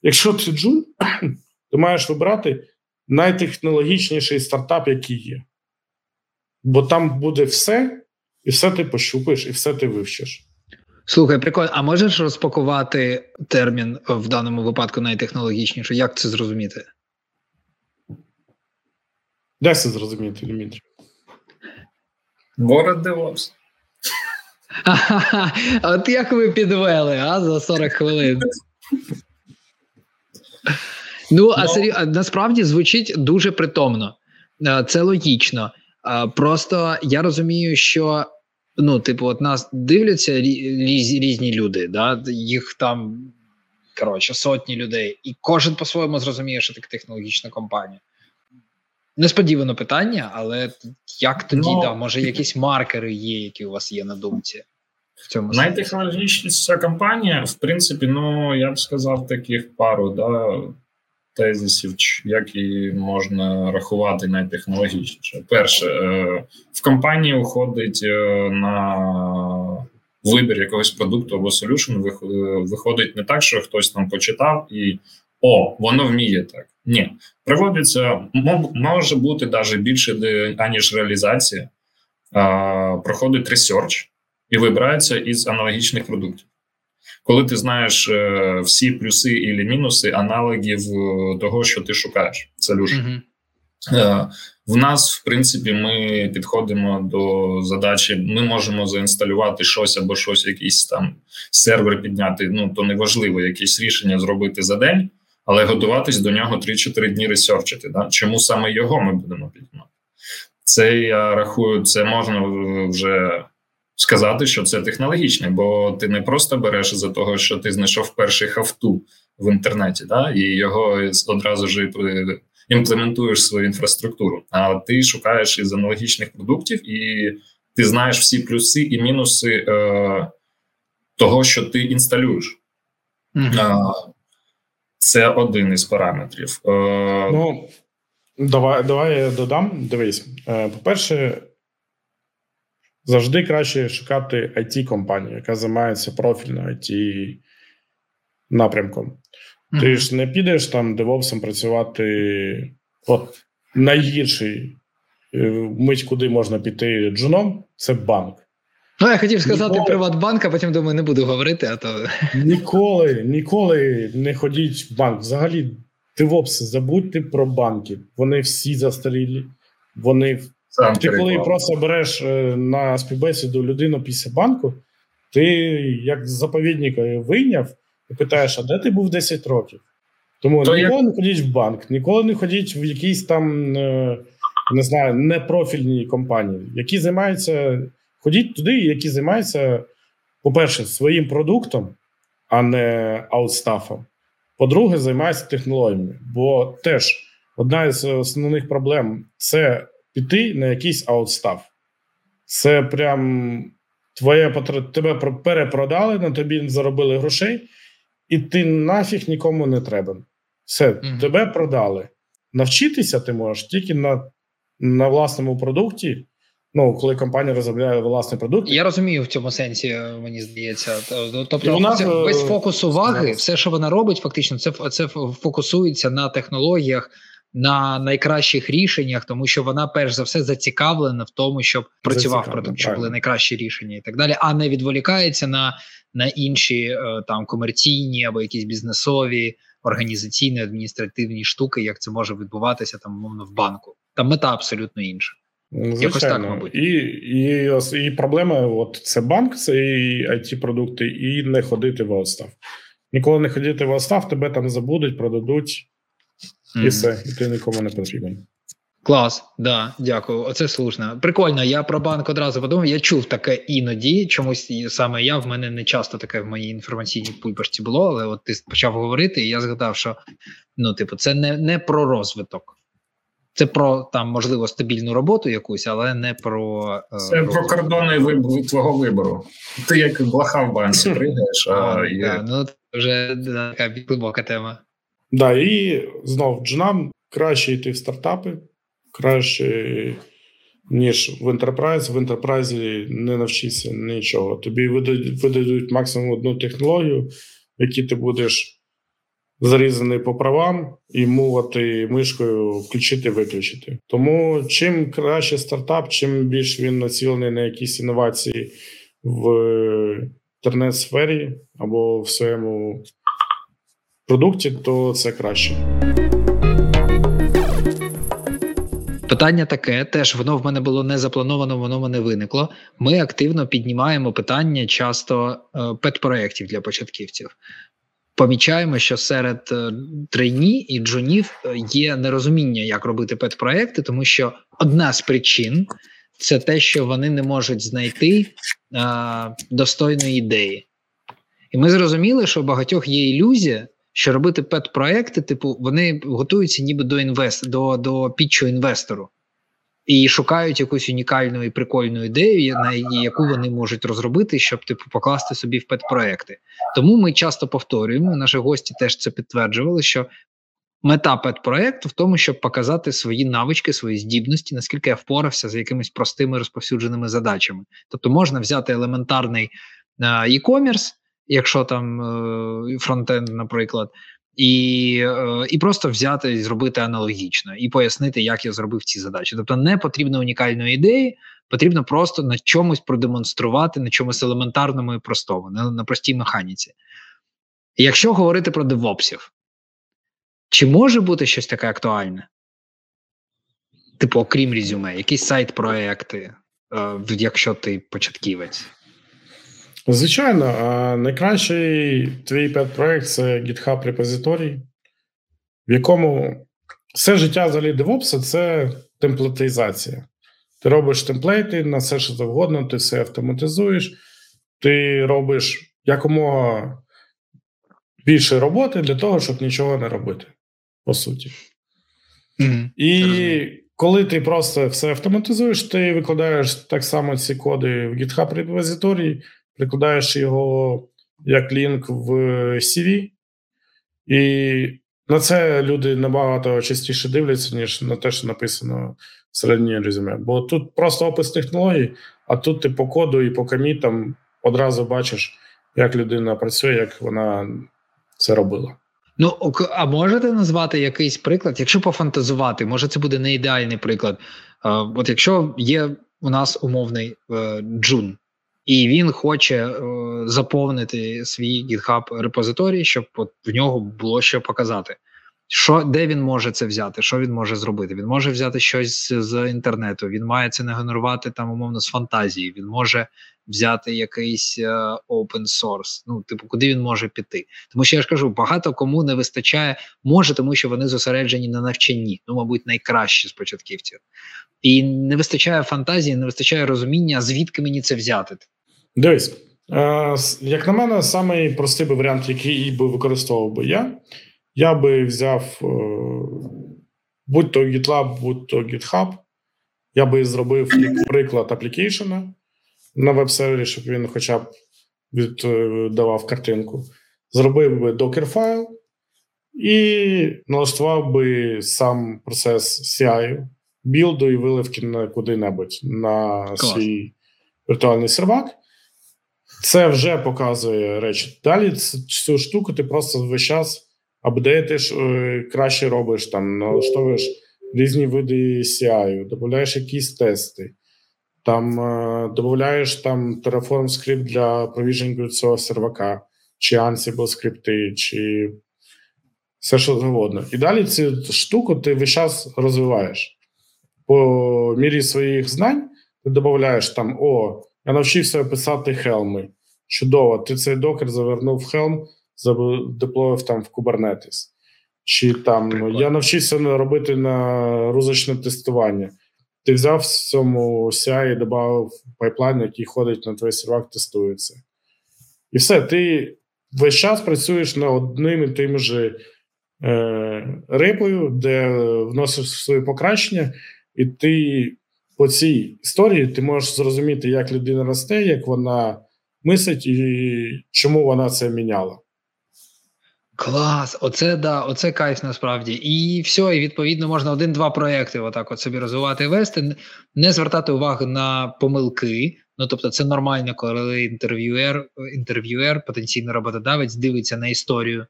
[0.03, 0.84] Якщо ти джун,
[1.70, 2.64] ти маєш вибрати
[3.09, 5.43] найтехнологічніший стартап, який є.
[6.62, 8.03] Бо там буде все,
[8.45, 10.51] і все ти пощупаєш, і все ти вивчиш.
[11.05, 15.96] Слухай, прикольно, а можеш розпакувати термін в даному випадку найтехнологічніший?
[15.96, 16.84] Як це зрозуміти?
[19.61, 20.80] Як це зрозуміти, Дмитрій?
[22.59, 23.53] Город DevOps.
[25.82, 28.40] От як ви підвели, а за 40 хвилин.
[31.30, 31.92] Ну, а сері...
[32.07, 34.16] насправді звучить дуже притомно.
[34.88, 35.72] Це логічно.
[36.36, 38.24] Просто я розумію, що
[38.77, 41.12] ну, типу, от нас дивляться різ...
[41.12, 42.23] різні люди, да?
[42.27, 43.33] їх там
[44.01, 48.01] коротше, сотні людей, і кожен по-своєму зрозуміє, що таке технологічна компанія.
[49.16, 50.70] Несподіване питання, але
[51.20, 54.64] як тоді, ну, да, може, якісь маркери є, які у вас є на думці?
[55.14, 60.61] В цьому Найтехнологічніша компанія, в принципі, ну я б сказав, таких пару да,
[61.35, 65.45] тезисів, як і можна рахувати найтехнологічніше.
[65.49, 69.87] Перше, е, в компанії уходить е, на
[70.24, 71.93] вибір якогось продукту або солюшн,
[72.70, 74.99] виходить не так, що хтось там почитав і
[75.41, 76.66] о, воно вміє так.
[76.85, 77.11] Ні,
[77.45, 78.20] проводиться
[78.74, 80.14] може бути навіть більше
[80.59, 81.68] аніж реалізація.
[83.05, 84.11] Проходить ресерч
[84.51, 86.47] і вибирається із аналогічних продуктів.
[87.23, 93.05] Коли ти знаєш е, всі плюси і мінуси аналогів е, того, що ти шукаєш, solution.
[93.05, 93.20] Mm-hmm.
[93.97, 94.29] Е,
[94.66, 98.16] в нас, в принципі, ми підходимо до задачі.
[98.16, 101.14] Ми можемо заінсталювати щось або щось, якийсь там
[101.51, 102.49] сервер підняти.
[102.49, 105.11] Ну то неважливо, якісь рішення зробити за день
[105.45, 107.89] але готуватись до нього 3-4 дні ресерчити.
[107.89, 108.09] Да?
[108.11, 109.91] Чому саме його ми будемо піднімати?
[110.64, 112.43] Це я рахую, це можна
[112.89, 113.45] вже
[113.97, 118.49] сказати, що це технологічне, бо ти не просто береш за того, що ти знайшов перший
[118.49, 119.03] хафту
[119.38, 120.30] в інтернеті, да?
[120.30, 121.90] і його одразу ж
[122.68, 124.43] імплементуєш в свою інфраструктуру.
[124.51, 127.32] А ти шукаєш із аналогічних продуктів, і
[127.76, 130.30] ти знаєш всі плюси і мінуси е,
[131.16, 132.59] того, що ти інсталюєш.
[133.34, 133.93] Mm-hmm.
[134.99, 136.61] Це один із параметрів.
[136.64, 136.70] Е,
[137.32, 137.68] ну
[138.38, 139.70] давай давай я додам.
[139.90, 141.43] Дивись, е, по-перше,
[143.05, 147.36] завжди краще шукати it компанію яка займається профільно it
[148.50, 149.07] напрямком.
[149.07, 149.80] Mm-hmm.
[149.80, 152.72] Ти ж не підеш там девопсом працювати
[153.07, 153.44] От
[153.74, 154.76] найгірший
[155.34, 158.36] е, мить, куди можна піти джуном, це банк.
[159.00, 159.86] Ну, я хотів сказати Ніколи.
[159.86, 165.20] Приватбанк, а потім думаю, не буду говорити, а то Ніколи, ніколи не ходіть в банк.
[165.20, 165.70] Взагалі,
[166.18, 167.98] девопси, забудьте про банки.
[168.16, 169.44] Вони всі застарілі.
[169.96, 170.40] Вони
[170.75, 174.75] Сам Ти коли просто береш е, на співбесіду людину після банку,
[175.33, 175.45] ти
[176.05, 177.68] як заповідника вийняв
[178.11, 179.81] і питаєш, а де ти був 10 років?
[180.43, 184.18] Тому То ніколи не ходіть в банк, ніколи не ходіть в якісь там е,
[184.75, 187.83] не знаю, непрофільні компанії, які займаються.
[188.18, 189.85] Ходіть туди, які займаються,
[190.43, 191.89] по-перше, своїм продуктом,
[192.49, 194.05] а не аутстафом.
[194.59, 196.18] По-друге, займаються технологіями.
[196.35, 197.16] Бо теж
[197.57, 201.62] одна з основних проблем це піти на якийсь аутстаф.
[202.44, 203.64] Це прям
[204.14, 204.50] твоє
[204.94, 207.68] тебе перепродали, на тобі заробили грошей,
[208.28, 210.16] і ти нафіг нікому не треба.
[210.64, 211.18] Все, Мгм.
[211.18, 212.08] тебе продали.
[212.52, 214.24] Навчитися ти можеш тільки на,
[214.80, 216.26] на власному продукті.
[216.74, 220.96] Ну, коли компанія розробляє власний продукт, я розумію в цьому сенсі, е, мені здається.
[221.50, 223.36] Тобто, вона, це е, весь фокус уваги, зараз.
[223.36, 225.08] все, що вона робить, фактично, це це
[225.40, 227.10] фокусується на технологіях,
[227.55, 232.78] на найкращих рішеннях, тому що вона перш за все зацікавлена в тому, щоб працював продукт,
[232.78, 235.78] щоб були найкращі рішення і так далі, а не відволікається на,
[236.14, 236.98] на інші е,
[237.28, 243.55] там комерційні або якісь бізнесові, організаційні, адміністративні штуки, як це може відбуватися там умовно в
[243.55, 243.94] банку.
[244.14, 245.32] Там мета абсолютно інша.
[245.72, 246.74] Ну, Якось так, мабуть.
[246.74, 252.12] І, і, і проблема: от це банк, це і it продукти і не ходити в
[252.12, 252.48] аутстаф.
[253.12, 255.91] Ніколи не ходити в аутстаф, тебе там забудуть, продадуть,
[256.77, 258.47] і все, і ти нікому не потрібен.
[259.05, 260.43] Клас, да, дякую.
[260.43, 261.18] Оце слушно.
[261.23, 261.64] Прикольно.
[261.64, 262.87] Я про банк одразу подумав.
[262.87, 264.27] Я чув таке іноді.
[264.27, 268.45] Чомусь саме я в мене не часто таке в моїй інформаційній пульпашці було, але от
[268.45, 270.16] ти почав говорити, і я згадав, що
[270.77, 272.62] ну, типу, це не, не про розвиток.
[273.55, 278.68] Це про там можливо стабільну роботу якусь, але не про е, Це про кордони виб-
[278.68, 279.45] твого вибору.
[279.89, 283.37] Ти як блоха в банці пригаєш, а А, є да, ну це вже
[283.77, 284.79] така глибока тема.
[285.33, 288.59] Да, і знов джунам краще йти в стартапи,
[289.12, 290.16] краще,
[290.91, 292.11] ніж в ентерпрайз.
[292.11, 294.57] В ентерпрайзі не навчишся нічого.
[294.57, 297.22] Тобі видадуть, максимум одну технологію,
[297.78, 298.83] в якій ти будеш
[299.61, 303.99] зарізаний по правам і мовити мишкою включити, виключити.
[304.07, 308.72] Тому чим краще стартап, чим більш він націлений на якісь інновації
[309.22, 309.51] в
[310.64, 313.05] інтернет-сфері або в своєму
[314.33, 315.74] продукті, то це краще.
[319.28, 322.68] Питання таке, теж воно в мене було не заплановано, воно в мене виникло.
[322.99, 327.57] Ми активно піднімаємо питання часто е, педпроєктів для початківців.
[328.35, 329.93] Помічаємо, що серед е,
[330.30, 335.87] трейні і джунів е, є нерозуміння, як робити педпроєкти, тому що одна з причин
[336.39, 338.47] це те, що вони не можуть знайти
[339.70, 340.87] достойної ідеї.
[341.70, 347.04] І ми зрозуміли, що у багатьох є ілюзія, що робити пет-проекти, типу, вони готуються ніби
[347.04, 349.28] до інвест, до, до пітчу інвестору
[350.06, 352.92] і шукають якусь унікальну і прикольну ідею, на
[353.22, 356.56] яку вони можуть розробити, щоб типу покласти собі в пет-проекти.
[356.96, 360.26] Тому ми часто повторюємо, наші гості теж це підтверджували, що
[361.02, 366.10] мета пет-проекту в тому, щоб показати свої навички, свої здібності, наскільки я впорався з якимись
[366.10, 367.84] простими розповсюдженими задачами.
[368.08, 369.70] Тобто можна взяти елементарний
[370.20, 371.12] е, e-commerce,
[371.47, 374.11] якщо там е, фронтенд, наприклад,
[374.57, 379.57] і е, і просто взяти і зробити аналогічно, і пояснити, як я зробив ці задачі.
[379.57, 381.38] Тобто не потрібно унікальної ідеї,
[381.68, 386.93] потрібно просто на чомусь продемонструвати, на чомусь елементарному і простому, на, на простій механіці.
[387.97, 389.53] Якщо говорити про девопсів,
[390.68, 392.49] чи може бути щось таке актуальне?
[394.18, 396.55] Типу, окрім резюме, якісь сайт-проекти,
[396.95, 398.86] е, якщо ти початківець.
[400.07, 404.80] Звичайно, а найкращий твій пет-проект це GitHub репозиторій,
[405.88, 406.57] в якому
[407.14, 408.90] все життя взагалі DevOps– це
[409.20, 410.24] темплетизація.
[410.82, 414.12] Ти робиш темплейти на все, що завгодно, ти все автоматизуєш,
[414.80, 416.98] ти робиш якомога
[418.26, 420.46] більше роботи для того, щоб нічого не робити,
[421.05, 421.53] по суті.
[422.61, 422.90] Mm-hmm.
[422.96, 429.42] І коли ти просто все автоматизуєш, ти викладаєш так само ці коди в GitHub репозиторії,
[429.77, 431.09] прикладаєш його
[431.45, 432.31] як лінк в
[432.77, 433.31] CV,
[434.27, 439.16] і на це люди набагато частіше дивляться, ніж на те, що написано
[439.51, 440.37] в середньому резюме.
[440.37, 442.12] Бо тут просто опис технологій,
[442.47, 445.59] а тут ти по коду і по комітам одразу бачиш,
[445.97, 447.68] як людина працює, як вона
[448.39, 448.97] це робила.
[449.39, 454.39] Ну, а можете назвати якийсь приклад, якщо пофантазувати, може це буде не ідеальний приклад.
[455.14, 456.11] От якщо є
[456.41, 458.39] у нас умовний е, джун,
[458.87, 460.01] і він хоче е,
[460.47, 465.16] заповнити свій GitHub репозиторій, щоб от в нього було що показати.
[465.74, 467.22] Що де він може це взяти?
[467.22, 468.14] Що він може зробити?
[468.14, 470.28] Він може взяти щось з інтернету.
[470.28, 472.74] Він має це не генерувати там, умовно, з фантазії.
[472.76, 473.26] Він може
[473.66, 474.89] взяти якийсь е,
[475.28, 476.22] open source.
[476.26, 477.66] Ну, типу, куди він може піти?
[477.93, 481.80] Тому що я ж кажу, багато кому не вистачає, може, тому що вони зосереджені на
[481.80, 482.43] навчанні.
[482.49, 484.18] Ну, мабуть, найкращі з початківців,
[484.83, 488.57] і не вистачає фантазії, не вистачає розуміння, звідки мені це взяти.
[489.16, 489.56] Дивись,
[489.92, 494.18] е, як на мене, самий простий би варіант, який би використовував би я.
[494.74, 495.86] Я би взяв е,
[497.46, 499.32] будь-то GitLab, будь-то GitHub,
[500.14, 500.88] я би зробив
[501.26, 502.54] приклад аплікейшена
[503.14, 504.70] на веб-сервері, щоб він хоча б
[505.32, 507.04] віддавав картинку.
[507.50, 508.86] Зробив би докер-файл
[509.74, 513.66] і налаштував би сам процес CI,
[514.04, 516.90] білду і виливки на куди-небудь на Клас.
[516.90, 517.34] свій
[517.88, 518.66] віртуальний сервак.
[519.83, 521.61] Це вже показує речі.
[521.64, 521.93] Далі
[522.28, 524.09] цю штуку ти просто весь час
[524.43, 527.49] апдейтиш, е, краще робиш там, налаштовуєш
[527.95, 530.95] різні види CI, додаєш якісь тести,
[531.64, 536.41] там е, додаєш там Terraform скрипт для провіження цього сервака,
[536.78, 538.70] чи Ansible скрипти, чи
[539.78, 540.64] все, що завгодно.
[540.72, 543.59] І далі цю штуку ти весь час розвиваєш.
[544.26, 546.11] По мірі своїх знань
[546.45, 549.68] ти додаєш там: о, я навчився писати хелми.
[550.07, 552.26] Чудово, ти цей докер завернув в Helm,
[552.57, 554.68] задеплоїв там в Kubernetes.
[555.24, 556.20] Чи там Прикольно.
[556.20, 559.30] я навчився робити на рузочне тестування.
[559.84, 564.74] Ти взяв в цьому CI і додав пайплайн, який ходить на твій сервак, тестується.
[565.72, 566.53] І все, ти
[566.92, 569.38] весь час працюєш на одним і тим же
[570.05, 571.88] е, рипою, де
[572.24, 573.72] вносиш свої покращення,
[574.14, 574.92] і ти
[575.37, 579.18] по цій історії ти можеш зрозуміти, як людина росте, як вона
[579.64, 582.18] мислить і чому вона це міняла.
[583.57, 585.93] Клас, оце да, оце кайф насправді.
[585.93, 589.97] І все, і відповідно можна один-два проекти отак от собі розвивати вести,
[590.35, 592.57] не звертати увагу на помилки.
[592.78, 598.26] Ну тобто, це нормально, коли інтерв'юер, інтерв'юер, потенційний роботодавець дивиться на історію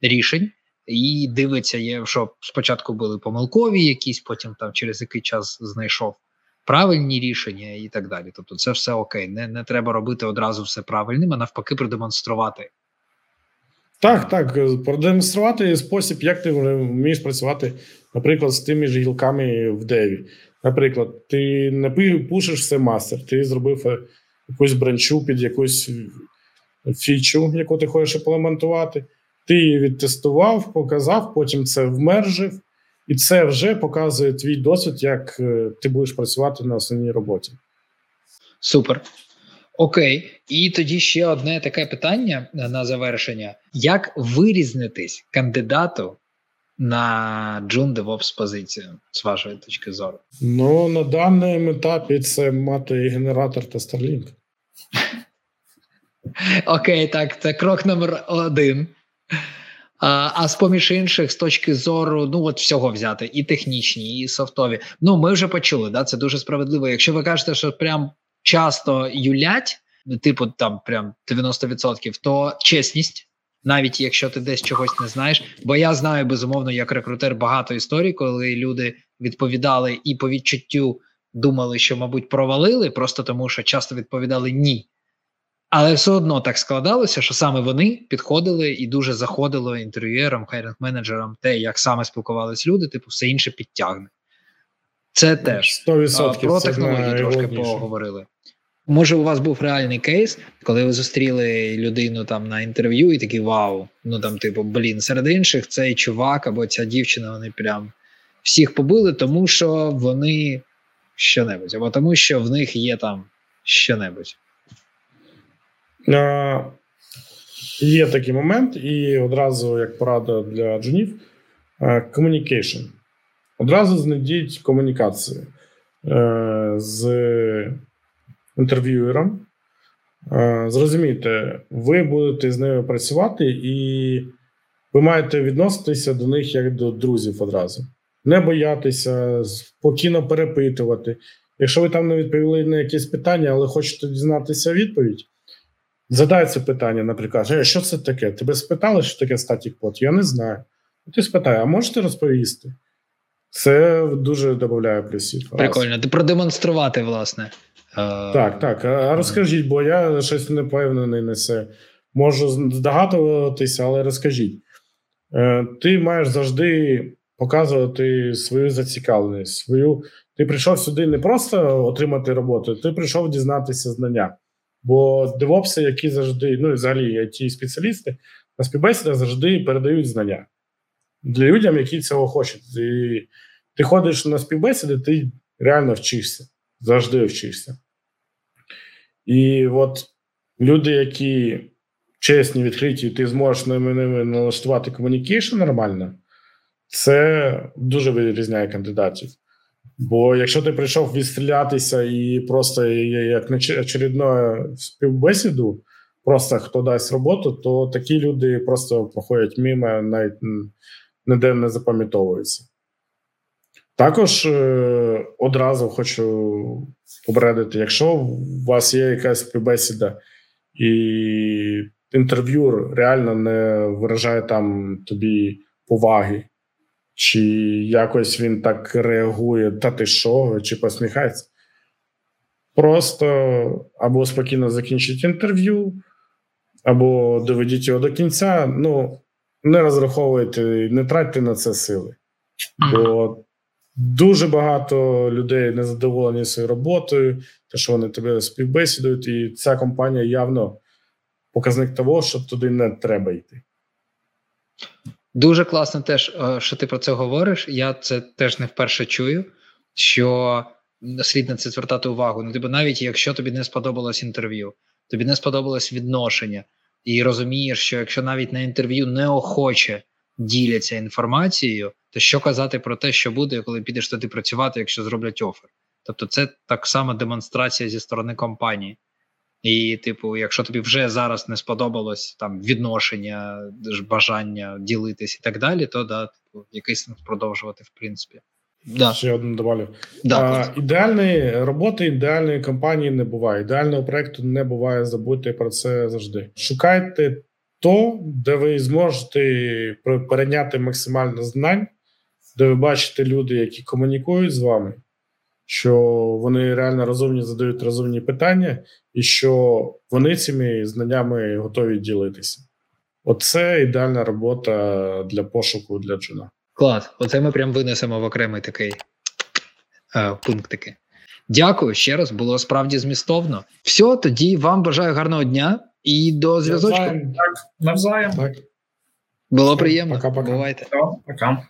[0.00, 0.50] рішень
[0.86, 6.14] і дивиться, що спочатку були помилкові, якісь, потім там через який час знайшов
[6.64, 8.32] правильні рішення і так далі.
[8.34, 9.28] Тобто, це все окей.
[9.28, 12.70] Не, Не треба робити одразу все правильним, а навпаки, продемонструвати.
[14.00, 17.72] Так, так, продемонструвати спосіб, як ти вмієш працювати,
[18.14, 20.24] наприклад, з тими ж гілками в деві.
[20.64, 21.90] Наприклад, ти не
[22.30, 23.98] пушиш все мастер, ти зробив е,
[24.48, 25.90] якусь бранчу під якусь
[26.96, 29.04] фічу, яку ти хочеш імплементувати.
[29.46, 32.60] Ти її відтестував, показав, потім це вмержив,
[33.08, 37.52] і це вже показує твій досвід, як е, ти будеш працювати на основній роботі.
[38.60, 39.00] Супер.
[39.78, 46.16] Окей, і тоді ще одне таке питання на завершення: як вирізнитись кандидату
[46.78, 50.18] на Джун DevOps позицію з вашої точки зору?
[50.42, 54.26] Ну на даному етапі це мати генератор та Starlink.
[56.66, 58.86] Окей, так, це крок номер один.
[60.06, 64.78] А з поміж інших, з точки зору, ну от всього взяти, і технічні, і софтові.
[65.00, 66.88] Ну, ми вже почули, да, це дуже справедливо.
[66.88, 68.10] Якщо ви кажете, що прям
[68.42, 69.78] часто юлять,
[70.22, 73.28] типу там прям 90%, то чесність,
[73.64, 75.42] навіть якщо ти десь чогось не знаєш.
[75.64, 81.00] Бо я знаю безумовно, як рекрутер багато історій, коли люди відповідали і по відчуттю
[81.34, 84.88] думали, що, мабуть, провалили, просто тому що часто відповідали ні.
[85.76, 91.36] Але все одно так складалося, що саме вони підходили і дуже заходило інтерв'юерам, хайринг менеджерам,
[91.40, 94.08] те, як саме спілкувалися люди, типу, все інше підтягне.
[95.12, 98.26] Це теж 100% про технології трошки поговорили.
[98.86, 103.40] Може, у вас був реальний кейс, коли ви зустріли людину там на інтерв'ю, і такий
[103.40, 103.88] вау.
[104.04, 107.92] Ну там, типу, блін, серед інших цей чувак або ця дівчина, вони прям
[108.42, 110.62] всіх побили, тому що вони
[111.16, 113.24] що-небудь, або тому, що в них є там
[113.64, 114.36] що-небудь.
[114.36, 114.43] А,
[117.80, 121.20] Є такий момент, і одразу, як порада для джунів,
[121.80, 122.84] communication.
[123.58, 125.46] Одразу знайдіть комунікацію
[126.08, 127.06] е, з
[128.56, 129.46] інтерв'юером.
[130.32, 134.20] Е, зрозумійте, ви будете з ними працювати, і
[134.92, 137.82] ви маєте відноситися до них як до друзів одразу.
[138.24, 141.16] Не боятися, спокійно перепитувати.
[141.58, 145.20] Якщо ви там не відповіли на якісь питання, але хочете дізнатися відповідь,
[146.10, 148.32] це питання, наприклад, «Е, що це таке?
[148.32, 150.02] Тебе спитали, що таке статік код?
[150.02, 150.64] Я не знаю.
[151.14, 152.74] Ти спитай, а можете розповісти?
[153.50, 155.50] Це дуже додає плюсів.
[155.50, 157.44] Прикольно, ти продемонструвати, власне.
[157.44, 157.52] Е,
[158.32, 158.84] Так, так.
[158.84, 161.66] А розкажіть, бо я щось не впевнений на це.
[162.14, 164.62] Можу здогадуватися, але розкажіть.
[165.34, 169.56] Е, Ти маєш завжди показувати свою зацікавленість.
[169.56, 170.02] свою...
[170.36, 174.36] Ти прийшов сюди не просто отримати роботу, ти прийшов дізнатися знання.
[174.84, 178.16] Бо девопси, які завжди, ну і взагалі it спеціалісти
[178.58, 180.46] на співбесідах завжди передають знання
[181.22, 182.76] для людям, які цього хочуть.
[182.76, 183.28] І
[183.76, 186.48] ти ходиш на співбесіди, ти реально вчишся,
[186.80, 187.78] завжди вчишся.
[189.26, 190.04] І от
[190.60, 191.60] люди, які
[192.18, 196.14] чесні, відкриті, ти зможеш ними, ними налаштувати communication нормально,
[196.86, 199.30] це дуже вирізняє кандидатів.
[199.98, 205.82] Бо якщо ти прийшов відстрілятися і просто як на очередну співбесіду,
[206.24, 210.38] просто хто дасть роботу, то такі люди просто проходять мимо, навіть
[211.26, 212.64] ніде не запам'ятовуються.
[213.96, 216.86] Також е, одразу хочу
[217.26, 220.18] попередити, якщо у вас є якась співбесіда,
[220.74, 220.90] і
[222.12, 226.44] інтерв'юр реально не виражає там тобі поваги,
[227.14, 227.40] чи
[227.84, 231.44] якось він так реагує, та ти що, чи посміхається.
[232.74, 235.92] Просто або спокійно закінчіть інтерв'ю,
[236.84, 238.66] або доведіть його до кінця.
[238.66, 239.20] Ну,
[239.62, 242.16] не розраховуйте, не тратьте на це сили.
[242.92, 243.36] Бо
[243.96, 250.78] дуже багато людей незадоволені своєю роботою, те, що вони тебе співбесідують, і ця компанія явно
[251.52, 253.62] показник того, що туди не треба йти.
[255.34, 257.66] Дуже класно теж, е, що ти про це говориш.
[257.68, 259.44] Я це теж не вперше чую,
[259.94, 260.64] що
[261.22, 262.42] слід на це звертати увагу.
[262.42, 264.74] Ну, типу, навіть якщо тобі не сподобалось інтерв'ю,
[265.10, 266.64] тобі не сподобалось відношення,
[267.04, 270.02] і розумієш, що якщо навіть на інтерв'ю неохоче
[270.38, 275.42] діляться інформацією, то що казати про те, що буде, коли підеш туди працювати, якщо зроблять
[275.42, 275.70] офер?
[276.02, 278.98] Тобто, це так само демонстрація зі сторони компанії.
[279.64, 283.58] І, типу, якщо тобі вже зараз не сподобалось там відношення,
[284.08, 288.40] бажання ділитись і так далі, то да, типу, якийсь сенс продовжувати, в принципі.
[288.86, 289.12] Да.
[289.12, 289.88] Ще одну добавлю.
[290.24, 293.62] Да, а, ідеальної роботи, ідеальної компанії не буває.
[293.62, 295.04] Ідеального проекту не буває.
[295.04, 296.50] Забудьте про це завжди.
[296.56, 297.36] Шукайте
[297.80, 299.96] то, де ви зможете
[300.28, 301.86] перейняти максимально знань,
[302.56, 304.94] де ви бачите люди, які комунікують з вами,
[305.66, 305.96] що
[306.42, 308.78] вони реально розумні задають розумні питання,
[309.12, 312.60] і що вони цими знаннями готові ділитися.
[313.24, 316.50] Оце ідеальна робота для пошуку для джуна.
[316.72, 318.92] Клас, оце ми прям винесемо в окремий такий
[320.16, 320.96] е, пунктики.
[321.48, 323.64] Дякую ще раз, було справді змістовно.
[323.82, 326.98] Все, тоді вам бажаю гарного дня і до зв'язочку.
[326.98, 327.32] Навзаєм.
[327.32, 328.32] Так, навзаєм.
[328.32, 328.52] Так.
[329.50, 330.14] Було приємно.
[330.14, 330.42] Пока-пока.
[330.42, 330.86] Бувайте.
[331.26, 331.68] Пока.